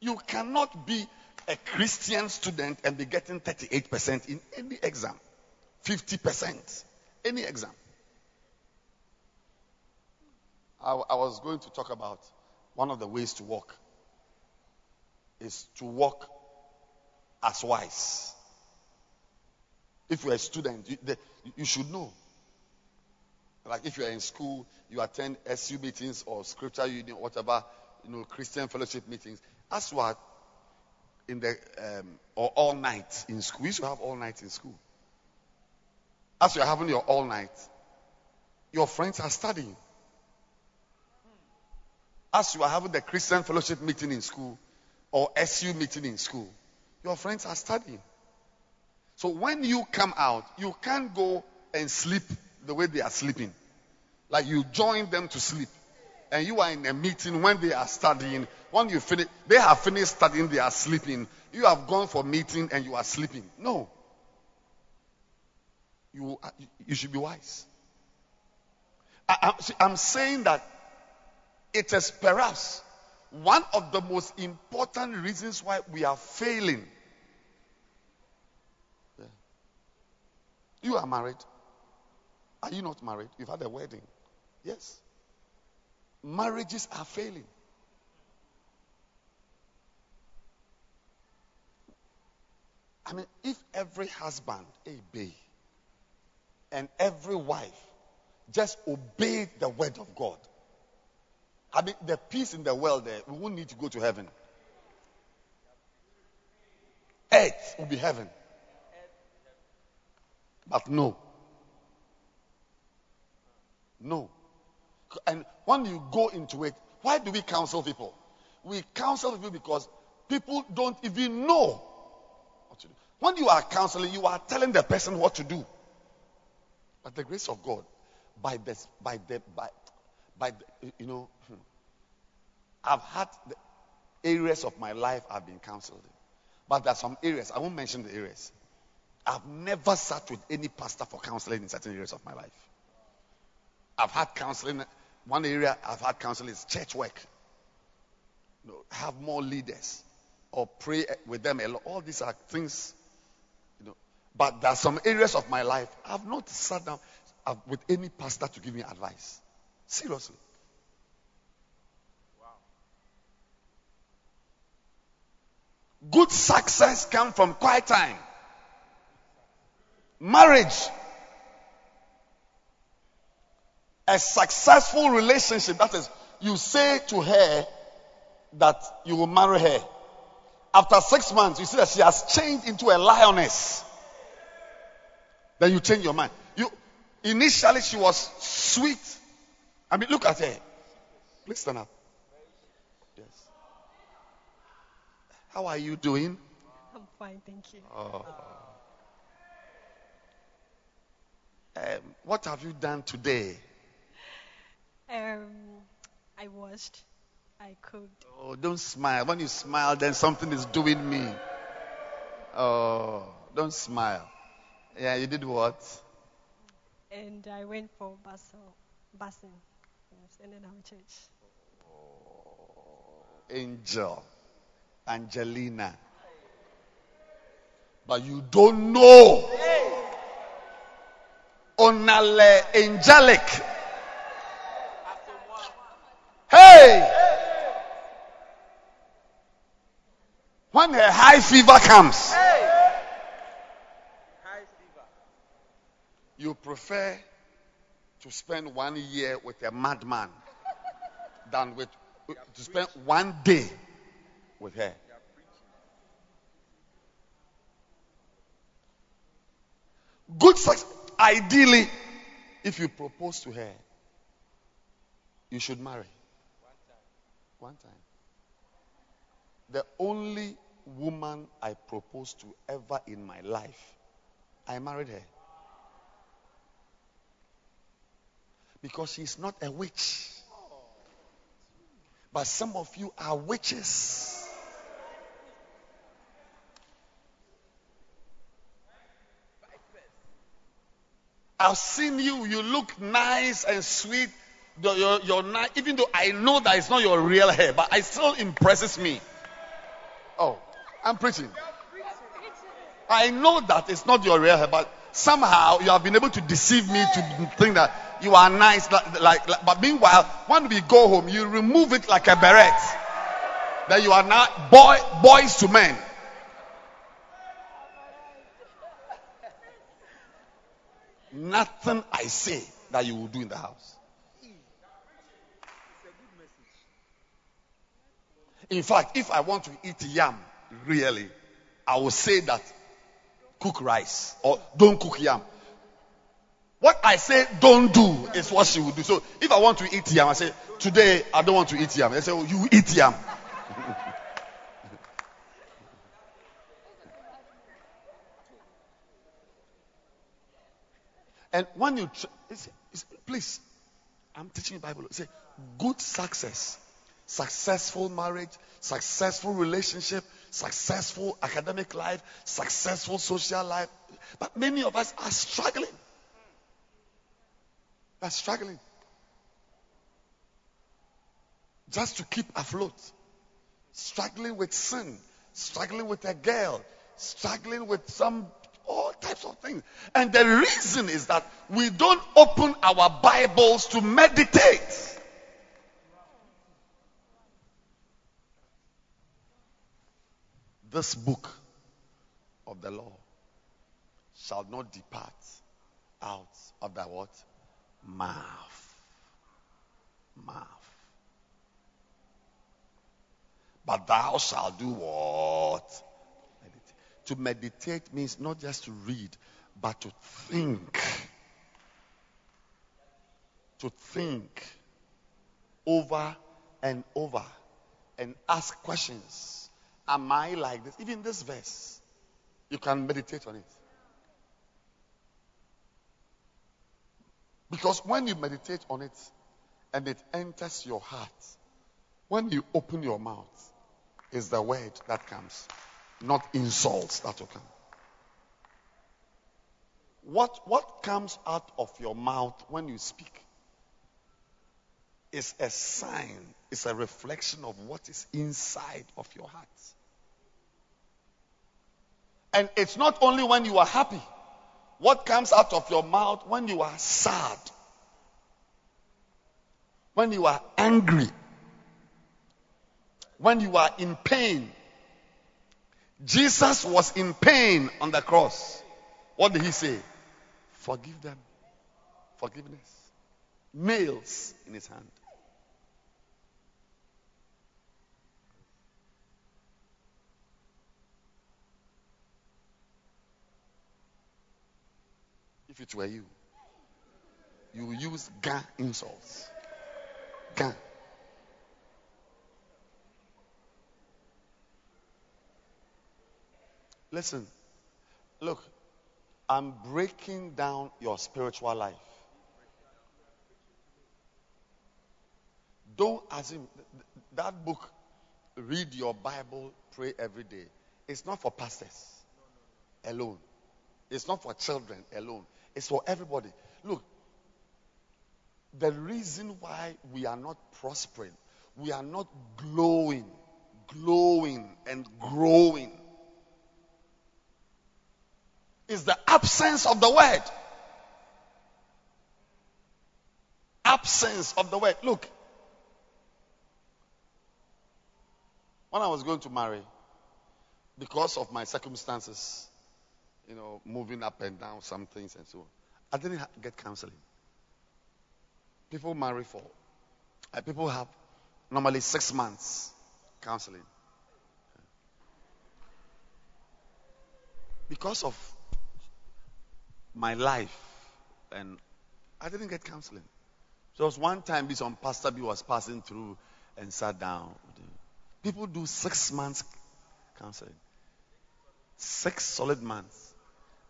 [0.00, 1.06] You cannot be
[1.46, 5.14] a Christian student and be getting 38% in any exam,
[5.84, 6.84] 50%,
[7.24, 7.70] any exam.
[10.84, 12.18] I, I was going to talk about
[12.74, 13.76] one of the ways to walk
[15.38, 16.28] is to walk
[17.42, 18.32] as wise.
[20.08, 21.16] If you're a student, you, the,
[21.56, 22.12] you should know.
[23.64, 27.64] Like if you're in school, you attend SU meetings or scripture union, whatever,
[28.04, 29.40] you know, Christian fellowship meetings.
[29.70, 30.18] As what
[31.28, 33.62] in the um, or all night in school.
[33.62, 34.74] We used to have all night in school.
[36.40, 37.52] As you're having your all night,
[38.72, 39.76] your friends are studying.
[42.34, 44.58] As you are having the Christian fellowship meeting in school
[45.10, 46.48] or SU meeting in school,
[47.04, 48.00] your friends are studying.
[49.16, 51.44] So when you come out, you can't go
[51.74, 52.22] and sleep
[52.66, 53.52] the way they are sleeping.
[54.28, 55.68] Like you join them to sleep.
[56.30, 58.46] And you are in a meeting when they are studying.
[58.70, 61.26] When you finish, they have finished studying, they are sleeping.
[61.52, 63.44] You have gone for meeting and you are sleeping.
[63.58, 63.90] No.
[66.14, 66.38] You,
[66.86, 67.66] you should be wise.
[69.28, 70.66] I, I'm saying that
[71.72, 72.82] it is perhaps
[73.32, 76.86] one of the most important reasons why we are failing.
[80.82, 81.36] You are married.
[82.62, 83.28] Are you not married?
[83.38, 84.02] You've had a wedding.
[84.64, 85.00] Yes.
[86.22, 87.44] Marriages are failing.
[93.06, 95.34] I mean, if every husband, a bay,
[96.70, 97.68] and every wife
[98.52, 100.38] just obeyed the word of God,
[101.74, 104.28] I mean, the peace in the world there, we won't need to go to heaven.
[107.32, 108.28] Earth will be heaven.
[110.66, 111.16] But no.
[114.00, 114.30] No.
[115.26, 118.14] And when you go into it, why do we counsel people?
[118.64, 119.88] We counsel people because
[120.28, 121.82] people don't even know
[122.68, 122.94] what to do.
[123.18, 125.64] When you are counseling, you are telling the person what to do.
[127.02, 127.84] By the grace of God,
[128.40, 129.68] by the by the by
[130.38, 130.52] by
[130.98, 131.54] you know, hmm,
[132.84, 133.28] I've had
[134.24, 136.10] areas of my life I've been counseled in.
[136.68, 138.52] But there are some areas, I won't mention the areas.
[139.26, 142.50] I've never sat with any pastor for counseling in certain areas of my life.
[143.96, 144.82] I've had counseling.
[145.26, 147.20] One area I've had counseling is church work.
[148.64, 150.02] You know, have more leaders
[150.50, 151.82] or pray with them a lot.
[151.84, 152.94] All these are things,
[153.80, 153.96] you know.
[154.36, 156.98] But there are some areas of my life I've not sat down
[157.66, 159.40] with any pastor to give me advice.
[159.92, 160.36] Seriously.
[166.10, 168.16] Good success comes from quiet time.
[170.18, 170.88] Marriage.
[174.08, 175.76] A successful relationship.
[175.76, 176.08] That is,
[176.40, 177.66] you say to her
[178.54, 179.78] that you will marry her.
[180.72, 183.84] After six months, you see that she has changed into a lioness.
[185.58, 186.32] Then you change your mind.
[186.56, 186.72] You
[187.24, 189.18] initially she was sweet.
[189.92, 190.56] I mean, look at her.
[191.44, 191.88] Please stand up.
[193.18, 193.26] Yes.
[195.50, 196.38] How are you doing?
[196.94, 197.80] I'm fine, thank you.
[197.94, 198.24] Oh.
[201.76, 201.84] Um,
[202.24, 203.54] what have you done today?
[205.10, 205.50] Um,
[206.38, 206.98] I washed.
[207.60, 208.24] I cooked.
[208.40, 209.26] Oh, don't smile.
[209.26, 211.34] When you smile, then something is doing me.
[212.56, 213.24] Oh,
[213.54, 214.26] don't smile.
[214.98, 215.76] Yeah, you did what?
[217.10, 218.74] And I went for bustle,
[219.20, 219.52] busing.
[220.20, 221.14] Yes, and then I'm church.
[221.86, 224.22] Oh, angel.
[225.06, 225.96] Angelina.
[228.06, 229.48] But you don't know.
[231.78, 233.42] Onale angelic.
[236.50, 237.08] Hey!
[240.70, 242.34] When a high fever comes,
[246.38, 247.18] you prefer
[248.22, 250.28] to spend one year with a madman
[251.50, 251.88] than with
[252.54, 253.68] to spend one day
[254.60, 254.94] with her.
[260.38, 260.84] Good sex.
[261.18, 261.88] Ideally,
[262.64, 263.72] if you propose to her,
[265.50, 266.06] you should marry.
[267.58, 267.92] One time.
[269.70, 270.56] The only
[270.86, 273.94] woman I proposed to ever in my life,
[274.66, 275.22] I married her.
[278.82, 280.28] Because she's not a witch.
[282.32, 284.48] But some of you are witches.
[291.60, 292.44] I've seen you.
[292.44, 294.30] You look nice and sweet.
[294.82, 298.98] Nice, even though I know that it's not your real hair, but it still impresses
[298.98, 299.20] me.
[300.38, 300.58] Oh,
[301.04, 301.50] I'm preaching.
[303.08, 306.40] I know that it's not your real hair, but somehow you have been able to
[306.40, 307.22] deceive me to
[307.58, 308.90] think that you are nice.
[308.90, 312.74] Like, like, like but meanwhile, when we go home, you remove it like a beret.
[313.88, 315.96] That you are now boy, boys to men.
[321.32, 323.96] Nothing I say that you will do in the house.
[328.70, 330.38] In fact, if I want to eat yam,
[330.86, 331.28] really,
[331.86, 332.62] I will say that
[333.60, 335.42] cook rice or don't cook yam.
[336.82, 339.04] What I say don't do is what she will do.
[339.04, 341.96] So if I want to eat yam, I say, today I don't want to eat
[341.96, 342.10] yam.
[342.10, 343.14] They say, oh, you eat yam.
[351.54, 353.60] And when you, tr- it's, it's, please,
[354.34, 355.04] I'm teaching the Bible.
[355.10, 355.26] Say
[355.78, 356.78] good success,
[357.26, 358.48] successful marriage,
[358.80, 363.88] successful relationship, successful academic life, successful social life.
[364.40, 365.86] But many of us are struggling.
[368.22, 368.78] Are struggling
[371.90, 372.94] just to keep afloat,
[373.92, 375.18] struggling with sin,
[375.52, 376.80] struggling with a girl,
[377.16, 378.46] struggling with some
[378.86, 379.82] all types of things.
[380.14, 385.18] And the reason is that we don't open our Bibles to meditate.
[390.90, 391.50] This book
[392.66, 393.16] of the law
[394.36, 395.32] shall not depart
[396.20, 396.46] out
[396.80, 397.30] of the what?
[398.06, 398.94] Mouth.
[400.46, 400.66] Mouth.
[403.84, 406.02] But thou shalt do what?
[407.26, 409.30] To meditate means not just to read,
[409.80, 410.10] but to
[410.48, 411.00] think.
[413.82, 414.64] to think
[415.84, 416.36] over
[416.82, 417.42] and over
[418.16, 419.70] and ask questions.
[420.06, 420.94] Am I like this?
[421.00, 422.00] Even this verse,
[422.70, 423.81] you can meditate on it.
[427.72, 429.18] Because when you meditate on it
[429.94, 431.30] and it enters your heart,
[432.28, 433.72] when you open your mouth,
[434.30, 435.66] is the word that comes,
[436.20, 437.62] not insults that will come.
[440.24, 443.32] What, what comes out of your mouth when you speak
[445.32, 449.66] is a sign, is a reflection of what is inside of your heart.
[452.52, 454.20] And it's not only when you are happy.
[455.02, 457.58] What comes out of your mouth when you are sad,
[460.14, 461.26] when you are angry,
[463.38, 464.70] when you are in pain.
[466.24, 468.80] Jesus was in pain on the cross.
[469.34, 469.98] What did he say?
[470.74, 471.38] Forgive them.
[472.36, 473.10] Forgiveness.
[473.74, 475.10] Nails in his hand.
[485.72, 486.26] If it were you,
[487.72, 489.48] you use ga insults.
[490.54, 490.70] Ga.
[497.10, 497.46] Listen,
[498.42, 498.62] look,
[499.48, 501.94] I'm breaking down your spiritual life.
[505.96, 506.68] Don't assume
[507.34, 507.90] that book,
[508.56, 510.66] read your Bible, pray every day.
[511.08, 512.10] It's not for pastors
[513.06, 513.38] alone.
[514.10, 515.46] It's not for children alone.
[515.74, 516.50] It's for everybody.
[516.84, 517.02] Look,
[518.78, 521.32] the reason why we are not prospering,
[521.76, 523.26] we are not glowing,
[523.88, 525.92] glowing, and growing
[528.88, 530.42] is the absence of the word.
[533.84, 534.96] Absence of the word.
[535.02, 535.28] Look,
[538.90, 539.80] when I was going to marry,
[540.98, 542.68] because of my circumstances,
[543.48, 545.64] you know, moving up and down some things and so on.
[546.12, 547.14] I didn't get counseling.
[548.90, 549.62] People marry for,
[550.52, 551.08] uh, people have
[551.70, 552.90] normally six months
[553.40, 553.82] counseling.
[557.88, 558.54] Because of
[560.14, 560.76] my life,
[561.50, 561.78] and
[562.40, 563.24] I didn't get counseling.
[563.94, 566.36] So it was one time this on Pastor B was passing through
[566.76, 567.54] and sat down.
[568.42, 569.62] People do six months
[570.38, 570.74] counseling.
[571.96, 573.31] Six solid months.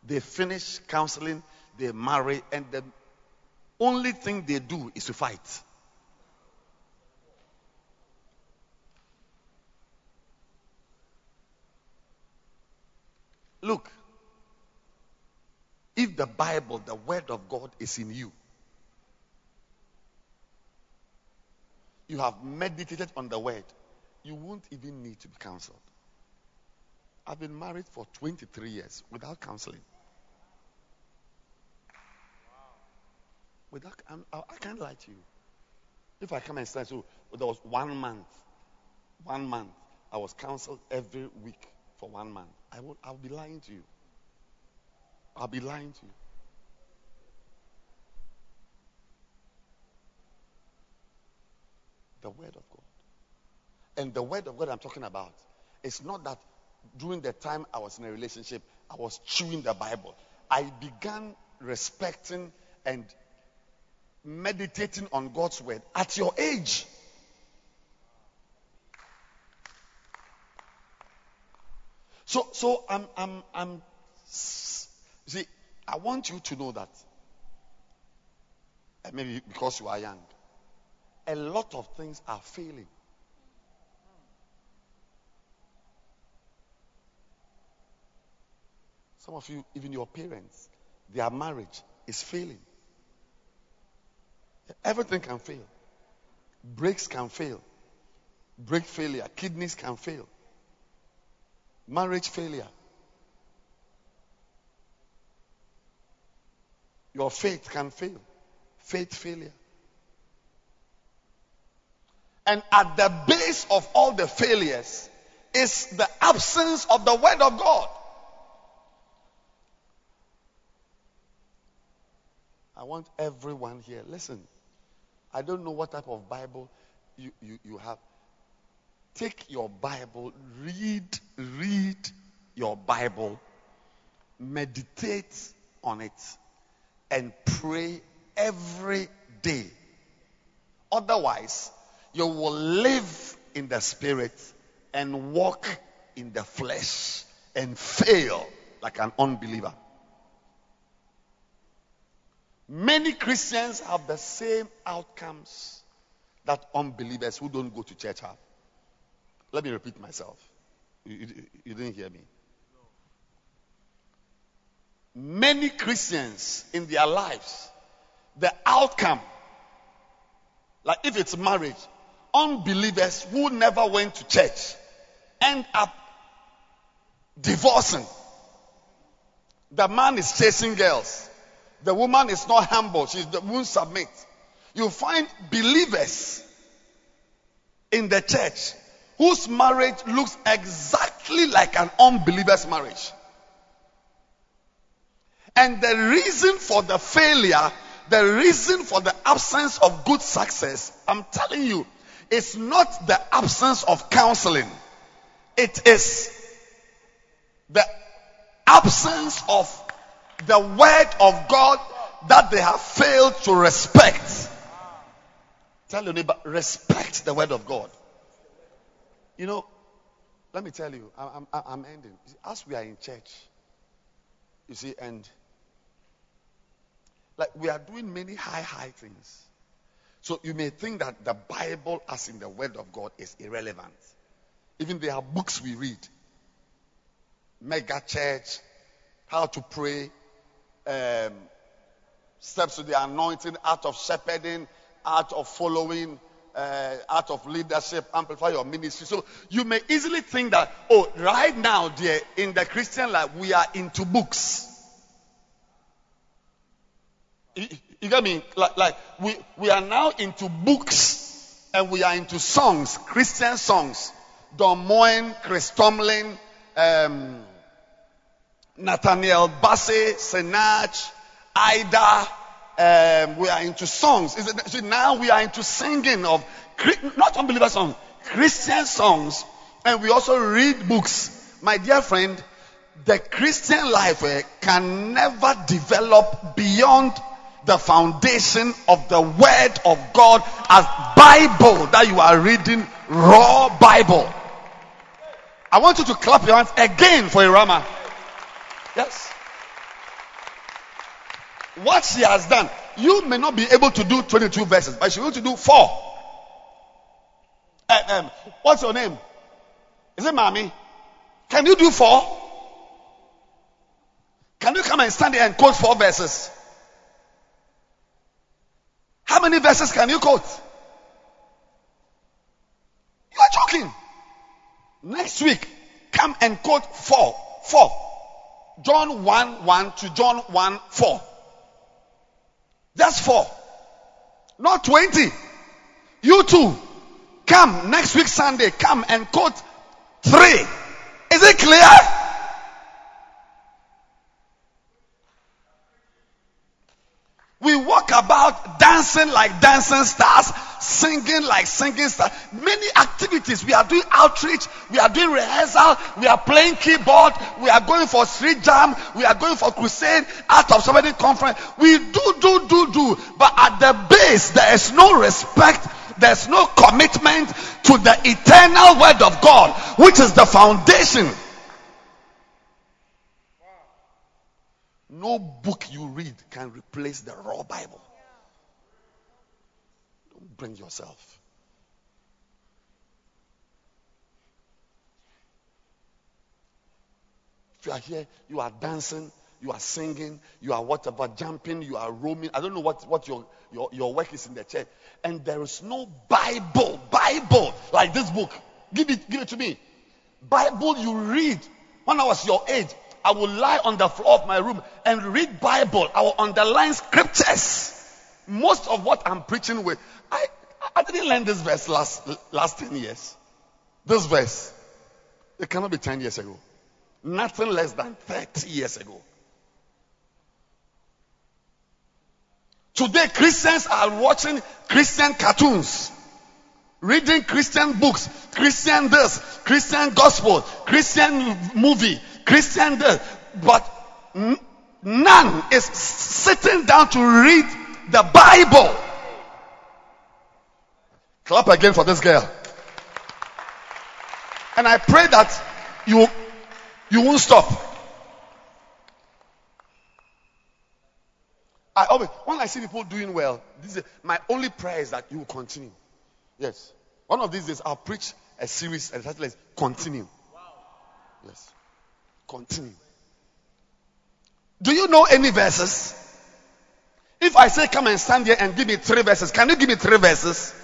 [0.04, 1.42] They finish counseling,
[1.78, 2.82] they marry, and the
[3.78, 5.62] only thing they do is to fight.
[13.60, 13.90] Look,
[15.94, 18.32] if the Bible, the Word of God, is in you,
[22.08, 23.64] you have meditated on the Word,
[24.24, 25.78] you won't even need to be counseled.
[27.24, 29.80] I've been married for 23 years without counseling.
[33.72, 35.16] Without, I, I can't lie to you.
[36.20, 37.04] If I come and say, so
[37.36, 38.26] there was one month,
[39.24, 39.70] one month,
[40.12, 41.68] I was counseled every week
[41.98, 42.50] for one month.
[42.70, 43.82] I will, I'll be lying to you.
[45.34, 46.12] I'll be lying to you.
[52.20, 52.84] The Word of God.
[53.96, 55.32] And the Word of God I'm talking about,
[55.82, 56.38] it's not that
[56.98, 60.14] during the time I was in a relationship, I was chewing the Bible.
[60.50, 62.52] I began respecting
[62.84, 63.06] and
[64.24, 66.86] meditating on God's word at your age.
[72.24, 73.82] So, so I'm, I'm, I'm,
[74.24, 75.44] see,
[75.86, 76.88] I want you to know that,
[79.12, 80.18] maybe because you are young,
[81.26, 82.86] a lot of things are failing.
[89.18, 90.68] Some of you, even your parents,
[91.14, 92.58] their marriage is failing.
[94.84, 95.64] Everything can fail.
[96.64, 97.60] Brakes can fail.
[98.58, 99.26] Brake failure.
[99.34, 100.28] Kidneys can fail.
[101.88, 102.68] Marriage failure.
[107.14, 108.20] Your faith can fail.
[108.78, 109.52] Faith failure.
[112.46, 115.08] And at the base of all the failures
[115.54, 117.88] is the absence of the Word of God.
[122.76, 124.42] I want everyone here, listen.
[125.32, 126.70] I don't know what type of Bible
[127.16, 127.98] you, you, you have.
[129.14, 131.04] Take your Bible, read,
[131.36, 131.96] read
[132.54, 133.40] your Bible,
[134.38, 135.52] meditate
[135.84, 136.12] on it,
[137.10, 138.00] and pray
[138.36, 139.08] every
[139.42, 139.66] day
[140.92, 141.70] Otherwise,
[142.12, 144.38] you will live in the spirit
[144.92, 145.66] and walk
[146.16, 147.24] in the flesh
[147.56, 148.46] and fail
[148.82, 149.72] like an unbeliever.
[152.74, 155.82] Many Christians have the same outcomes
[156.46, 158.38] that unbelievers who don't go to church have.
[159.52, 160.38] Let me repeat myself.
[161.04, 161.26] You, you,
[161.66, 162.20] you didn't hear me.
[165.14, 167.68] Many Christians in their lives,
[168.38, 169.20] the outcome,
[170.82, 171.76] like if it's marriage,
[172.32, 174.76] unbelievers who never went to church
[175.42, 175.94] end up
[177.38, 178.06] divorcing.
[179.72, 181.28] The man is chasing girls.
[181.84, 183.06] The woman is not humble.
[183.06, 184.08] She won't submit.
[184.74, 186.44] You find believers
[187.90, 188.72] in the church
[189.18, 193.12] whose marriage looks exactly like an unbeliever's marriage.
[195.54, 197.70] And the reason for the failure,
[198.08, 201.86] the reason for the absence of good success, I'm telling you,
[202.30, 204.68] is not the absence of counseling.
[205.56, 206.30] It is
[207.68, 207.84] the
[208.66, 209.81] absence of
[210.46, 211.78] the word of God
[212.28, 214.48] that they have failed to respect.
[215.88, 217.90] Tell your neighbor, respect the word of God.
[219.36, 219.66] You know,
[220.52, 222.12] let me tell you, I'm, I'm, I'm ending.
[222.44, 223.30] As we are in church,
[224.68, 225.28] you see, and
[227.36, 229.42] like we are doing many high, high things.
[230.20, 233.94] So you may think that the Bible, as in the Word of God, is irrelevant.
[234.78, 235.98] Even there are books we read.
[237.60, 238.60] Mega church,
[239.26, 240.10] how to pray,
[240.86, 241.32] um,
[242.40, 244.66] steps to the anointing, art of shepherding,
[245.04, 246.18] art of following,
[246.54, 249.06] uh, art of leadership, amplify your ministry.
[249.06, 253.52] So you may easily think that, oh, right now, dear, in the Christian life, we
[253.52, 254.68] are into books.
[257.54, 257.68] You,
[258.00, 258.42] you get me?
[258.56, 264.12] Like, like we, we are now into books and we are into songs, Christian songs.
[264.56, 266.36] Don Moen, Chris Tomlin,
[266.76, 267.42] um,
[268.78, 271.10] Nathaniel Bassey, Sinach,
[271.54, 272.26] Ada.
[272.78, 274.32] Um, we are into songs.
[274.32, 276.42] See, now we are into singing of
[277.18, 277.94] not unbeliever songs,
[278.24, 279.44] Christian songs,
[279.84, 281.58] and we also read books.
[281.60, 282.42] My dear friend,
[283.04, 287.12] the Christian life uh, can never develop beyond
[287.66, 294.32] the foundation of the word of God as Bible that you are reading, raw Bible.
[295.70, 297.84] I want you to clap your hands again for Irama.
[298.96, 299.32] Yes.
[301.82, 305.20] What she has done, you may not be able to do 22 verses, but she
[305.20, 305.90] will to do four.
[308.08, 308.30] Um,
[308.62, 309.16] what's your name?
[310.16, 310.72] Is it Mommy?
[311.48, 312.38] Can you do four?
[314.60, 316.50] Can you come and stand there and quote four verses?
[319.24, 320.44] How many verses can you quote?
[323.34, 323.92] You are joking.
[325.02, 325.66] Next week,
[326.12, 327.34] come and quote four.
[327.64, 327.90] Four.
[328.80, 331.20] John 1 1 to John 1 4.
[332.94, 333.46] That's four.
[334.58, 335.28] Not 20.
[336.22, 336.76] You too.
[337.46, 338.70] Come next week Sunday.
[338.70, 339.60] Come and quote
[340.22, 340.66] three.
[341.32, 342.21] Is it clear?
[347.62, 352.32] We walk about dancing like dancing stars, singing like singing stars.
[352.50, 353.64] Many activities.
[353.64, 354.66] We are doing outreach.
[354.90, 355.96] We are doing rehearsal.
[356.18, 357.34] We are playing keyboard.
[357.60, 358.96] We are going for street jam.
[359.14, 361.56] We are going for crusade, out of somebody conference.
[361.78, 363.18] We do, do, do, do.
[363.38, 365.86] But at the base, there is no respect.
[366.18, 371.30] There's no commitment to the eternal word of God, which is the foundation
[375.14, 378.00] No book you read can replace the raw Bible.
[380.32, 381.38] Don't bring yourself.
[387.78, 391.98] If you are here, you are dancing, you are singing, you are whatever, jumping, you
[391.98, 392.48] are roaming.
[392.54, 394.86] I don't know what, what your, your, your work is in the church.
[395.22, 398.50] And there is no Bible, Bible, like this book.
[398.94, 399.78] Give it, give it to me.
[400.48, 401.60] Bible you read
[402.06, 402.88] when I was your age.
[403.24, 406.10] I will lie on the floor of my room and read Bible.
[406.14, 407.98] I will underline scriptures.
[408.46, 409.98] Most of what I'm preaching with,
[410.30, 410.46] I,
[410.96, 413.36] I didn't learn this verse last, last 10 years.
[414.04, 414.72] This verse,
[415.58, 416.58] it cannot be 10 years ago.
[417.22, 419.20] Nothing less than 30 years ago.
[422.94, 426.10] Today, Christians are watching Christian cartoons,
[427.00, 433.20] reading Christian books, Christian this, Christian gospel, Christian movie, Christian does,
[433.62, 433.88] but
[435.02, 437.64] none is sitting down to read
[438.10, 438.96] the Bible.
[441.44, 442.48] Clap again for this girl.
[444.76, 445.62] And I pray that
[446.06, 446.26] you,
[447.10, 447.70] you won't stop.
[451.94, 455.26] I always, when I see people doing well, this is, my only prayer is that
[455.30, 455.90] you will continue.
[456.58, 456.92] Yes.
[457.26, 460.26] One of these days, I'll preach a series and title is Continue.
[460.54, 460.60] Wow.
[461.46, 461.70] Yes.
[462.52, 462.92] Continue.
[464.82, 466.12] Do you know any verses?
[467.40, 469.88] If I say, come and stand here and give me three verses, can you give
[469.88, 470.74] me three verses?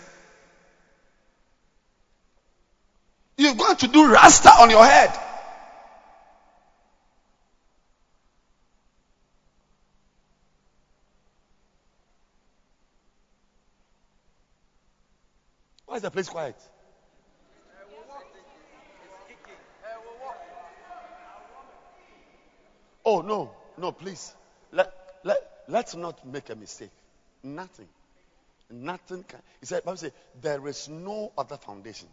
[3.37, 5.11] You're going to do rasta on your head.
[15.85, 16.57] Why is the place quiet?
[23.05, 24.35] Oh, no, no, please.
[24.73, 24.93] Let,
[25.25, 25.39] let,
[25.69, 26.91] let's not make a mistake.
[27.43, 27.89] Nothing.
[28.71, 29.41] Nothing can.
[29.61, 32.09] He said, Bible says, there is no other foundation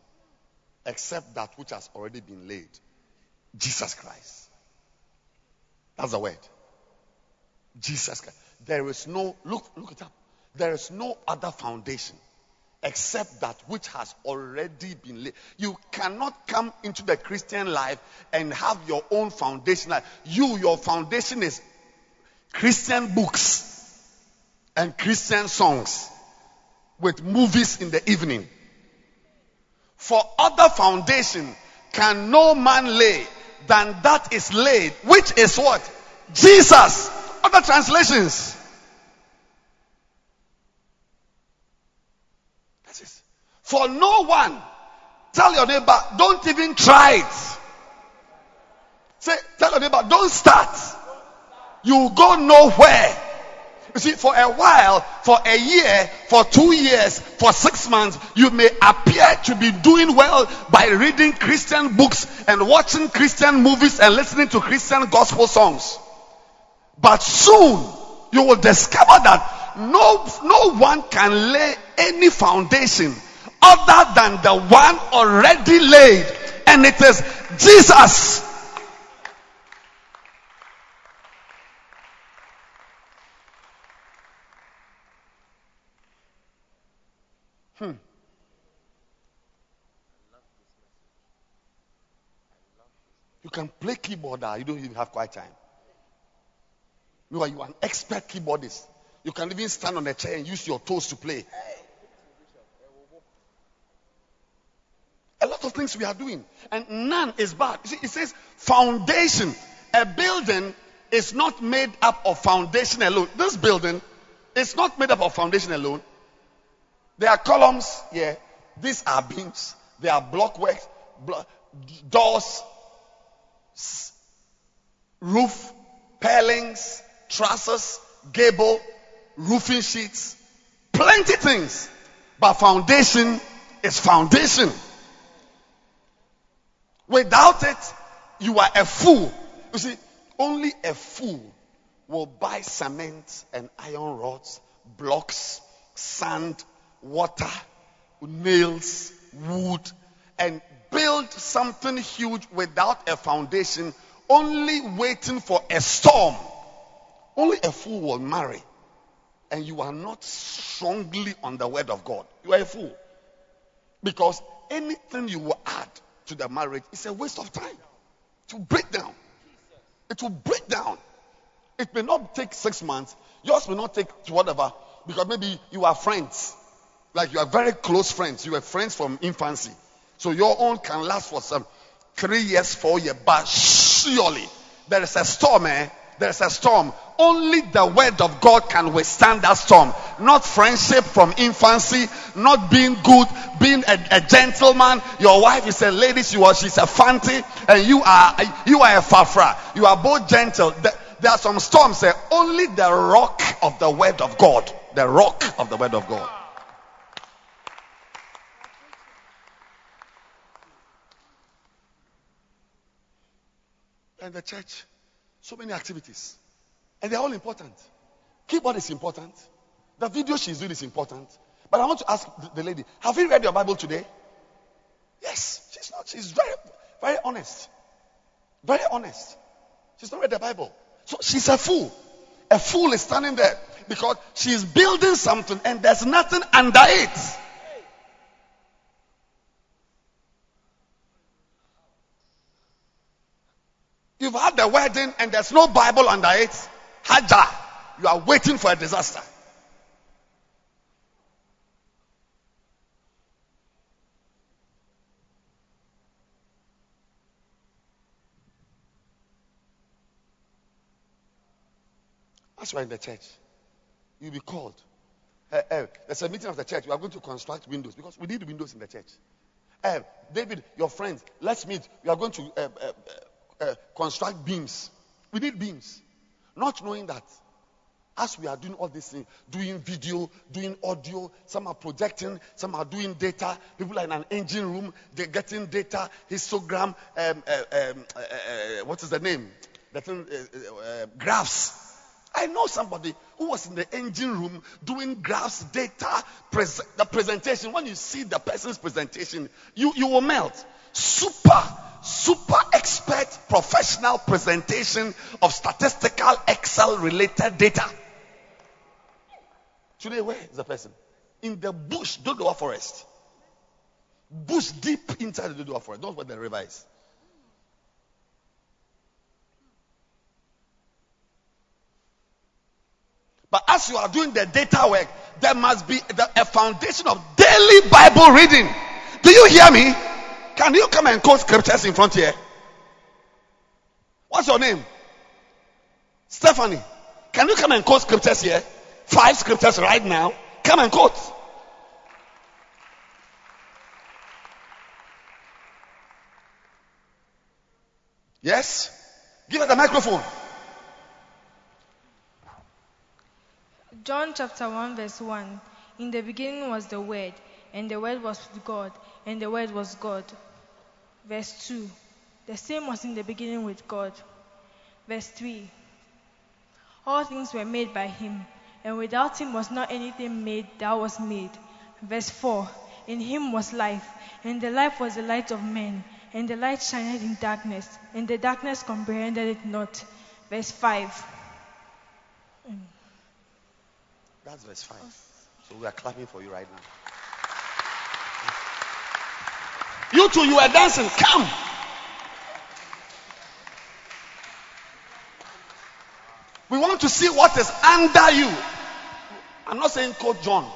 [0.86, 2.69] except that which has already been laid.
[3.57, 4.49] Jesus Christ.
[5.97, 6.38] That's the word.
[7.79, 8.38] Jesus Christ.
[8.65, 10.11] There is no, look, look it up.
[10.55, 12.15] There is no other foundation
[12.86, 15.33] except that which has already been laid.
[15.57, 17.99] You cannot come into the Christian life
[18.31, 19.91] and have your own foundation.
[20.23, 21.61] You, your foundation is
[22.53, 23.71] Christian books
[24.77, 26.09] and Christian songs
[26.99, 28.47] with movies in the evening.
[29.97, 31.55] For other foundation
[31.91, 33.25] can no man lay
[33.67, 35.81] than that is laid, which is what?
[36.33, 37.09] Jesus.
[37.43, 38.55] Other translations.
[42.86, 43.21] That is.
[43.76, 44.57] For no one,
[45.34, 47.59] tell your neighbor, don't even try it.
[49.19, 50.80] Say, tell your neighbor, don't start.
[51.84, 53.17] You go nowhere.
[53.93, 58.49] You see, for a while, for a year, for two years, for six months, you
[58.49, 64.15] may appear to be doing well by reading Christian books and watching Christian movies and
[64.15, 65.99] listening to Christian gospel songs.
[66.97, 67.86] But soon,
[68.32, 73.13] you will discover that no, no one can lay any foundation
[73.66, 76.26] other than the one already laid.
[76.68, 77.24] And it is
[77.57, 78.43] Jesus.
[87.78, 87.91] Hmm.
[93.43, 95.43] You can play keyboard, uh, you don't even have quiet time.
[97.32, 98.84] You are, you are an expert keyboardist.
[99.24, 101.45] You can even stand on a chair and use your toes to play.
[105.41, 107.79] A lot of things we are doing, and none is bad.
[107.86, 109.53] See, it says foundation.
[109.93, 110.73] A building
[111.11, 113.27] is not made up of foundation alone.
[113.36, 114.01] This building
[114.55, 116.01] is not made up of foundation alone.
[117.17, 118.38] There are columns here.
[118.81, 119.75] These are beams.
[119.99, 120.77] There are blockwork,
[121.25, 121.45] blo-
[122.09, 122.61] doors,
[123.75, 124.11] s-
[125.21, 125.71] roof,
[126.19, 127.99] palings, trusses,
[128.33, 128.79] gable,
[129.38, 130.36] roofing sheets,
[130.91, 131.89] plenty things.
[132.39, 133.39] But foundation
[133.83, 134.69] is foundation.
[137.08, 137.93] Without it,
[138.39, 139.32] you are a fool.
[139.74, 139.95] You see,
[140.39, 141.41] only a fool
[142.08, 144.60] will buy cement and iron rods,
[144.97, 145.62] blocks,
[145.93, 146.64] sand,
[147.01, 147.49] water,
[148.22, 149.12] nails,
[149.47, 149.91] wood,
[150.39, 153.93] and build something huge without a foundation,
[154.30, 156.36] only waiting for a storm.
[157.38, 158.62] Only a fool will marry.
[159.51, 162.26] And you are not strongly on the word of God.
[162.43, 162.95] You are a fool.
[164.03, 164.41] Because
[164.72, 165.89] anything you will add
[166.28, 167.78] to the marriage is a waste of time.
[168.49, 169.13] To break down.
[170.09, 170.97] It will break down.
[171.78, 173.15] It may not take six months.
[173.43, 174.71] Yours may not take whatever.
[175.07, 176.55] Because maybe you are friends.
[177.13, 178.45] Like you are very close friends.
[178.45, 179.71] You are friends from infancy.
[180.17, 181.65] So your own can last for some
[182.15, 183.15] three years, four years.
[183.26, 184.45] But surely
[184.88, 185.89] there is a storm, eh?
[186.18, 186.93] There's a storm.
[187.18, 189.93] Only the word of God can withstand that storm.
[190.20, 193.28] Not friendship from infancy, not being good,
[193.59, 195.01] being a, a gentleman.
[195.20, 198.36] Your wife is a lady, she was, she's a fancy, and you are,
[198.66, 199.57] you are a fafra.
[199.76, 200.72] You are both gentle.
[200.72, 202.13] There, are some storms, eh?
[202.32, 204.72] Only the rock of the word of God.
[204.95, 206.30] The rock of the word of God.
[214.22, 214.86] And the church,
[215.46, 216.36] so many activities.
[217.04, 217.74] And they're all important.
[218.48, 219.32] Keyboard is important.
[220.00, 221.28] The video she's doing is important.
[221.70, 224.08] But I want to ask the lady, have you read your Bible today?
[225.22, 225.70] Yes.
[225.72, 226.08] She's not.
[226.08, 226.52] She's very,
[227.00, 227.70] very honest.
[228.64, 229.38] Very honest.
[230.00, 230.74] She's not read the Bible.
[231.04, 231.93] So she's a fool.
[232.50, 233.56] A fool is standing there
[233.88, 237.38] because she's building something and there's nothing under it.
[244.34, 246.69] A wedding and there's no Bible under it,
[247.03, 247.43] Haja,
[248.01, 249.21] you are waiting for a disaster.
[262.57, 263.21] That's are in the church,
[264.19, 264.73] you'll be called.
[265.51, 266.88] Uh, uh, there's a meeting of the church.
[266.88, 269.05] We are going to construct windows because we need windows in the church.
[269.84, 269.99] Uh,
[270.34, 271.88] David, your friends, let's meet.
[272.03, 272.91] We are going to uh, uh,
[273.62, 274.89] uh, construct beams.
[275.32, 276.01] We need beams.
[276.56, 277.24] Not knowing that
[278.18, 282.74] as we are doing all these things, doing video, doing audio, some are projecting, some
[282.76, 283.58] are doing data.
[283.78, 288.86] People are in an engine room, they're getting data, histogram, um, uh, um, uh, uh,
[288.86, 289.51] what is the name?
[289.91, 290.26] The thing,
[291.18, 291.86] graphs
[292.36, 297.72] I know somebody who was in the engine room doing graphs, data, pres- the presentation.
[297.72, 300.66] When you see the person's presentation, you, you will melt.
[300.91, 301.64] Super,
[302.06, 307.84] super expert professional presentation of statistical Excel related data.
[309.99, 310.91] Today, where is the person?
[311.41, 313.06] In the bush, Dodowa forest.
[314.30, 316.03] Bush deep inside the Dodowa forest.
[316.03, 316.86] That's where the river is.
[323.49, 325.08] But as you are doing the data work,
[325.39, 325.97] there must be
[326.36, 328.68] a foundation of daily Bible reading.
[329.24, 330.14] Do you hear me?
[330.56, 332.34] Can you come and quote scriptures in front here?
[334.30, 334.84] What's your name?
[336.28, 336.82] Stephanie.
[337.32, 338.62] Can you come and quote scriptures here?
[339.06, 340.34] Five scriptures right now.
[340.64, 341.18] Come and quote.
[348.41, 348.91] Yes?
[349.49, 350.22] Give her the microphone.
[354.03, 355.62] John chapter 1, verse 1.
[355.97, 357.34] In the beginning was the Word,
[357.74, 358.91] and the Word was God,
[359.26, 360.24] and the Word was God.
[361.28, 361.89] Verse 2.
[362.47, 364.13] The same was in the beginning with God.
[365.07, 365.69] Verse 3.
[367.07, 368.45] All things were made by him,
[368.84, 371.51] and without him was not anything made that was made.
[372.01, 372.67] Verse 4.
[373.07, 374.07] In him was life,
[374.43, 376.03] and the life was the light of men,
[376.34, 380.03] and the light shined in darkness, and the darkness comprehended it not.
[380.49, 381.26] Verse 5.
[384.43, 384.97] That's verse 5.
[385.69, 386.82] So we are clapping for you right now.
[390.14, 391.08] You two, you are dancing.
[391.10, 391.47] Come.
[396.70, 398.49] We want to see what is under you.
[399.68, 400.70] I'm not saying quote John.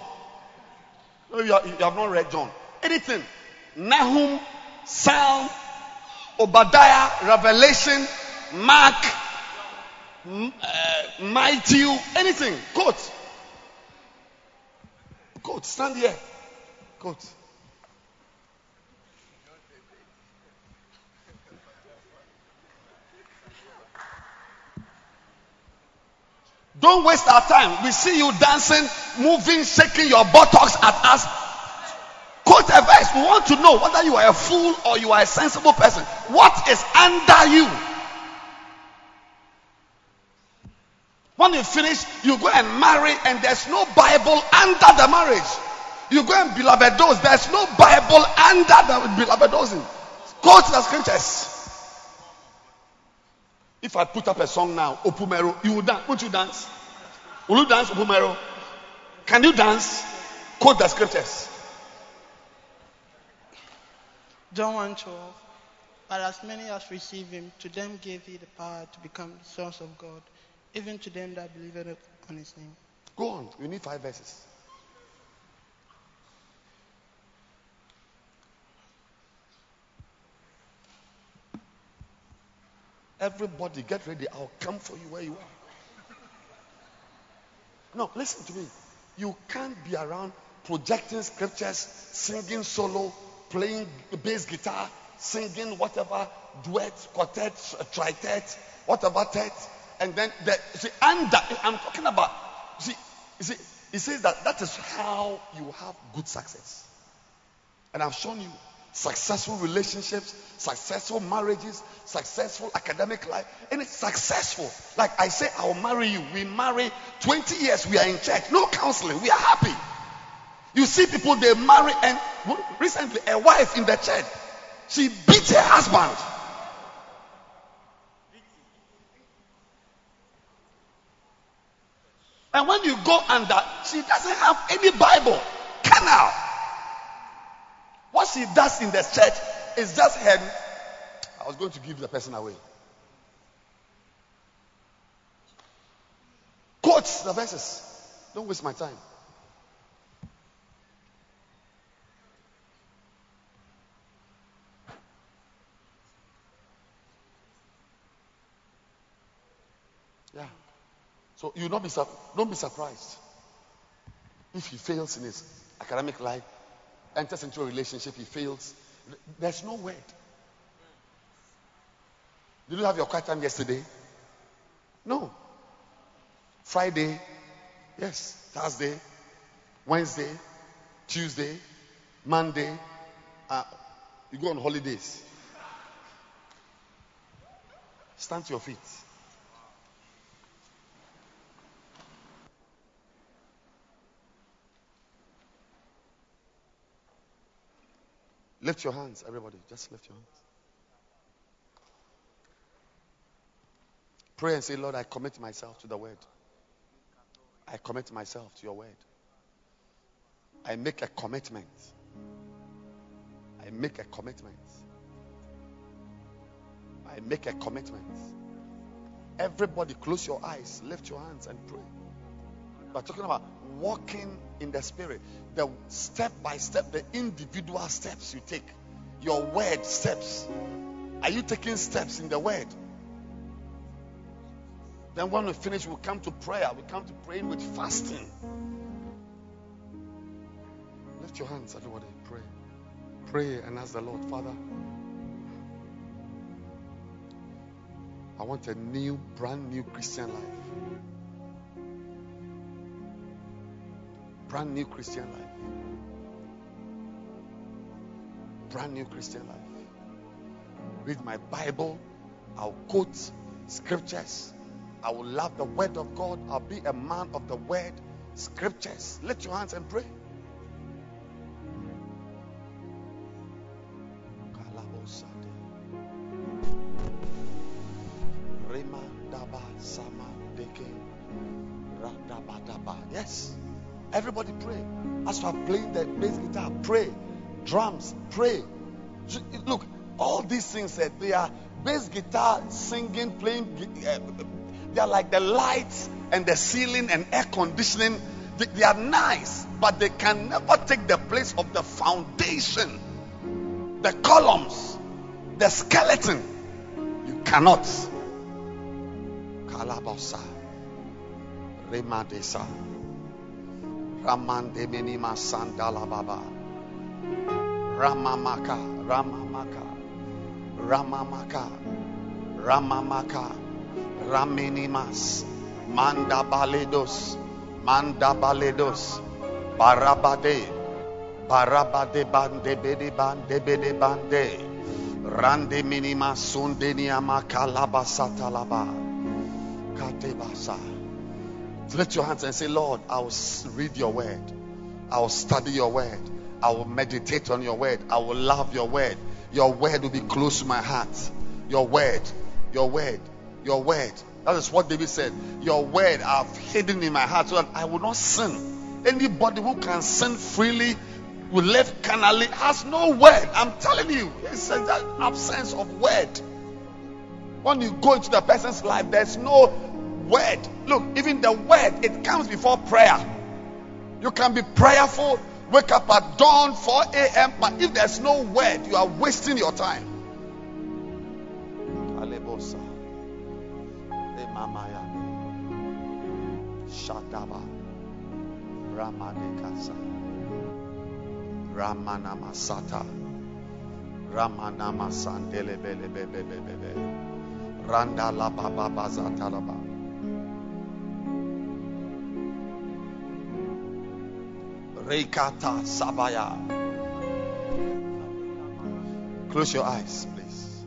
[1.32, 2.50] No, you, are, you have not read John.
[2.84, 3.24] Anything.
[3.76, 4.40] Nahum,
[4.86, 5.50] Psalm,
[6.40, 8.08] Obadiah, Revelation,
[8.56, 8.96] Mark,
[10.26, 10.52] uh,
[11.22, 12.56] Matthew, anything.
[12.74, 13.12] Quote.
[15.44, 15.66] Quote.
[15.66, 16.16] stand here.
[17.00, 17.26] Coach.
[26.80, 27.84] Don't waste our time.
[27.84, 28.88] We see you dancing,
[29.24, 31.26] moving, shaking your buttocks at us.
[32.46, 33.10] Quote a verse.
[33.14, 36.04] We want to know whether you are a fool or you are a sensible person.
[36.34, 37.68] What is under you?
[41.36, 45.50] When you finish, you go and marry, and there's no Bible under the marriage.
[46.12, 49.72] You go and beloved those, there's no Bible under the beloved those.
[49.72, 51.59] To the scriptures.
[53.82, 56.08] If I put up a song now, Opumero, you will dance.
[56.08, 56.68] Would you dance?
[57.48, 58.36] Will you dance, Opumero?
[59.26, 60.04] Can you dance?
[60.60, 61.48] Quote the scriptures.
[64.54, 65.34] John 1 12.
[66.10, 69.80] But as many as receive him, to them gave he the power to become sons
[69.80, 70.22] of God
[70.74, 71.76] even to them that believe
[72.30, 72.76] on his name.
[73.16, 73.50] Go on.
[73.60, 74.46] We need five verses.
[83.20, 84.28] Everybody get ready.
[84.32, 86.16] I'll come for you where you are.
[87.96, 88.66] No, listen to me.
[89.18, 90.32] You can't be around
[90.64, 93.12] projecting scriptures, singing solo,
[93.50, 93.88] playing
[94.24, 96.28] bass guitar, singing whatever,
[96.64, 97.56] duet, quartet,
[97.92, 99.54] tritet, whatever tet
[100.00, 102.32] and then the see under I'm talking about
[102.80, 102.96] see
[103.40, 103.56] see
[103.92, 106.88] he says that that is how you have good success.
[107.94, 108.50] And I've shown you
[108.94, 114.70] successful relationships, successful marriages, successful academic life, and it's successful.
[114.98, 116.22] Like I say, I'll marry you.
[116.34, 116.90] We marry
[117.22, 119.74] 20 years, we are in church, no counseling, we are happy.
[120.74, 122.18] You see people they marry, and
[122.80, 124.26] recently a wife in the church,
[124.88, 126.18] she beat her husband.
[132.52, 135.40] And when you go under, she doesn't have any Bible.
[135.84, 136.32] Carnal.
[138.12, 139.36] What she does in the church
[139.78, 140.69] is just her
[141.50, 142.54] was going to give the person away.
[146.84, 147.82] Quote the verses.
[148.36, 148.94] Don't waste my time.
[160.36, 160.46] Yeah.
[161.38, 161.90] So you not be
[162.38, 163.18] don't be surprised
[164.54, 165.44] if he fails in his
[165.82, 166.44] academic life,
[167.16, 168.72] enters into a relationship, he fails.
[169.40, 169.96] There's no word.
[172.70, 173.84] Did you have your quiet time yesterday?
[175.04, 175.32] No.
[176.64, 177.20] Friday,
[178.00, 178.50] yes.
[178.52, 178.94] Thursday,
[179.88, 180.30] Wednesday,
[181.08, 181.58] Tuesday,
[182.26, 182.72] Monday.
[183.50, 183.64] Uh,
[184.32, 185.24] you go on holidays.
[188.18, 188.78] Stand to your feet.
[198.62, 199.58] Lift your hands, everybody.
[199.70, 200.49] Just lift your hands.
[204.40, 206.16] Pray and say, Lord, I commit myself to the word.
[207.68, 208.96] I commit myself to your word.
[210.64, 211.68] I make a commitment.
[213.62, 214.56] I make a commitment.
[217.06, 218.06] I make a commitment.
[219.38, 221.82] Everybody, close your eyes, lift your hands, and pray.
[222.94, 223.44] We're talking about
[223.78, 225.20] walking in the spirit.
[225.56, 228.66] The step by step, the individual steps you take.
[229.22, 230.48] Your word steps.
[231.24, 232.68] Are you taking steps in the word?
[235.16, 236.70] Then when we finish, we'll come to prayer.
[236.76, 238.30] We come to praying with fasting.
[241.22, 242.06] Lift your hands, everybody.
[242.26, 242.42] Pray.
[243.28, 244.54] Pray and ask the Lord, Father,
[248.40, 250.44] I want a new, brand new Christian life.
[254.48, 255.42] Brand new Christian life.
[258.72, 259.58] Brand new Christian life.
[261.04, 262.00] Read my Bible.
[262.58, 263.16] I'll quote
[263.68, 264.54] scriptures.
[265.04, 266.40] I will love the word of God.
[266.50, 267.94] I'll be a man of the word,
[268.36, 269.20] scriptures.
[269.24, 270.06] Lift your hands and pray.
[283.12, 283.56] Yes.
[284.14, 284.82] Everybody pray.
[285.28, 287.10] As are playing the bass guitar, pray.
[287.66, 288.64] Drums, pray.
[289.66, 289.86] Look,
[290.18, 291.52] all these things that they are
[291.84, 293.66] bass guitar, singing, playing.
[294.08, 294.20] Uh,
[294.94, 298.20] they are like the lights and the ceiling and air conditioning.
[298.58, 303.00] They, they are nice, but they can never take the place of the foundation,
[304.02, 304.98] the columns,
[305.58, 306.44] the skeleton.
[307.28, 307.84] You cannot.
[309.68, 310.40] Kalabosa.
[311.92, 312.66] Remadesa.
[314.24, 316.42] Ramande minima sandala baba.
[317.98, 318.78] Ramamaka.
[319.08, 319.99] Ramamaka.
[320.88, 321.70] Ramamaka.
[322.58, 323.70] Ramamaka.
[324.30, 325.44] Raminimas,
[325.88, 327.36] Manda Baledos,
[327.84, 329.20] Manda Baledos,
[329.78, 330.68] Barabade,
[331.48, 334.60] Barabade Bande Bede Bande Bede Bande,
[335.24, 338.86] Rande Minima Sundenia Makalaba Satalaba,
[339.98, 340.78] Katebasa.
[341.96, 343.32] Lift your hands and say, Lord, I will
[343.74, 344.42] read your word,
[345.12, 346.20] I will study your word,
[346.62, 349.18] I will meditate on your word, I will love your word.
[349.52, 351.32] Your word will be close to my heart.
[351.70, 352.22] Your word,
[352.74, 353.20] your word,
[353.64, 354.14] your word.
[354.46, 355.34] That is what David said.
[355.62, 359.04] Your word I've hidden in my heart so that I will not sin.
[359.06, 360.96] Anybody who can sin freely
[361.52, 363.50] will live carnally has no word.
[363.54, 366.42] I'm telling you, it's that absence of word.
[367.64, 369.68] When you go into the person's life, there's no
[370.28, 370.60] word.
[370.86, 373.20] Look, even the word, it comes before prayer.
[374.22, 375.40] You can be prayerful,
[375.72, 379.72] wake up at dawn, 4 a.m., but if there's no word, you are wasting your
[379.72, 380.20] time.
[386.90, 387.62] Shataba.
[388.96, 389.96] Ramadekasa.
[391.74, 393.06] Ramana Masata.
[394.32, 396.30] Ramana Masandele Bele Bebe.
[397.88, 399.89] Randa Baba
[405.10, 406.54] Rekata Sabaya.
[409.50, 410.86] Close your eyes, please.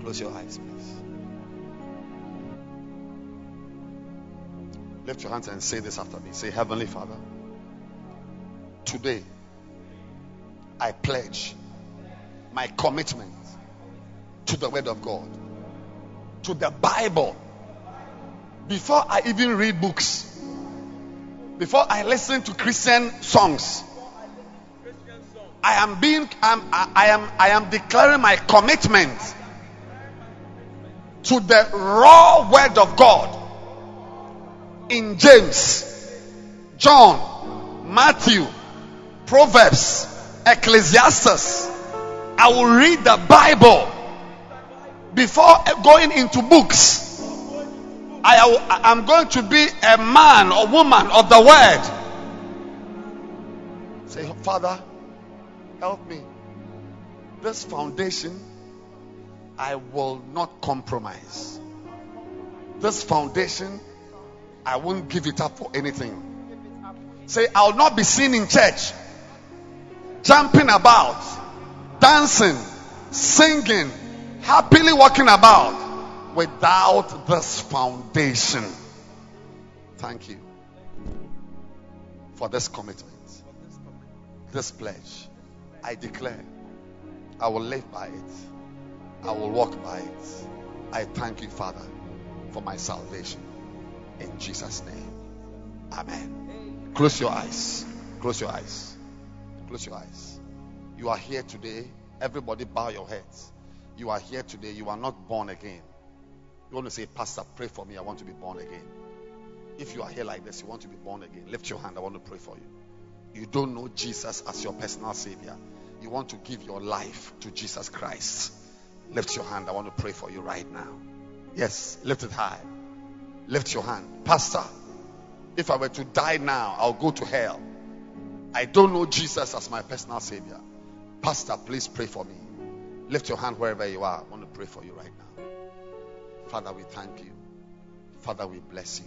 [0.00, 0.94] Close your eyes, please.
[5.06, 6.30] Lift your hands and say this after me.
[6.30, 7.16] Say, Heavenly Father,
[8.84, 9.24] today
[10.80, 11.56] I pledge
[12.52, 13.34] my commitment
[14.46, 15.28] to the Word of God,
[16.44, 17.34] to the Bible.
[18.68, 20.28] Before I even read books,
[21.58, 23.82] before I listen to Christian songs,
[25.62, 29.18] I am being, I'm, I am, I am declaring my commitment
[31.24, 33.36] to the raw word of God
[34.88, 35.84] in James,
[36.78, 38.46] John, Matthew,
[39.26, 40.06] Proverbs,
[40.46, 41.68] Ecclesiastes.
[42.38, 43.90] I will read the Bible
[45.12, 47.07] before going into books.
[48.24, 51.82] I am going to be a man or woman of the word.
[54.06, 54.82] Say, Father,
[55.80, 56.20] help me.
[57.42, 58.38] This foundation,
[59.58, 61.60] I will not compromise.
[62.80, 63.80] This foundation,
[64.64, 66.22] I won't give it up for anything.
[67.26, 68.92] Say, I'll not be seen in church
[70.22, 71.22] jumping about,
[72.00, 72.56] dancing,
[73.10, 73.90] singing,
[74.42, 75.87] happily walking about
[76.34, 78.64] without this foundation.
[79.96, 80.38] Thank you
[82.34, 83.42] for this commitment,
[84.52, 85.28] this pledge.
[85.82, 86.44] I declare
[87.40, 88.32] I will live by it,
[89.22, 90.46] I will walk by it.
[90.92, 91.84] I thank you, Father,
[92.52, 93.40] for my salvation.
[94.20, 95.12] In Jesus' name.
[95.92, 96.90] Amen.
[96.94, 97.84] Close your eyes.
[98.20, 98.96] Close your eyes.
[99.68, 100.40] Close your eyes.
[100.96, 101.86] You are here today.
[102.20, 103.52] Everybody bow your heads.
[103.96, 104.72] You are here today.
[104.72, 105.82] You are not born again.
[106.70, 107.96] You want to say, Pastor, pray for me.
[107.96, 108.84] I want to be born again.
[109.78, 111.96] If you are here like this, you want to be born again, lift your hand.
[111.96, 113.40] I want to pray for you.
[113.40, 115.56] You don't know Jesus as your personal Savior.
[116.02, 118.52] You want to give your life to Jesus Christ.
[119.10, 119.68] Lift your hand.
[119.68, 120.98] I want to pray for you right now.
[121.54, 122.60] Yes, lift it high.
[123.46, 124.24] Lift your hand.
[124.24, 124.62] Pastor,
[125.56, 127.60] if I were to die now, I'll go to hell.
[128.54, 130.60] I don't know Jesus as my personal Savior.
[131.22, 132.34] Pastor, please pray for me.
[133.08, 134.20] Lift your hand wherever you are.
[134.20, 135.17] I want to pray for you right now.
[136.48, 137.30] Father, we thank you.
[138.20, 139.06] Father, we bless you.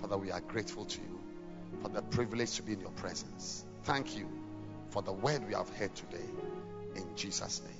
[0.00, 1.20] Father, we are grateful to you
[1.82, 3.64] for the privilege to be in your presence.
[3.84, 4.28] Thank you
[4.90, 6.28] for the word we have heard today.
[6.96, 7.79] In Jesus' name.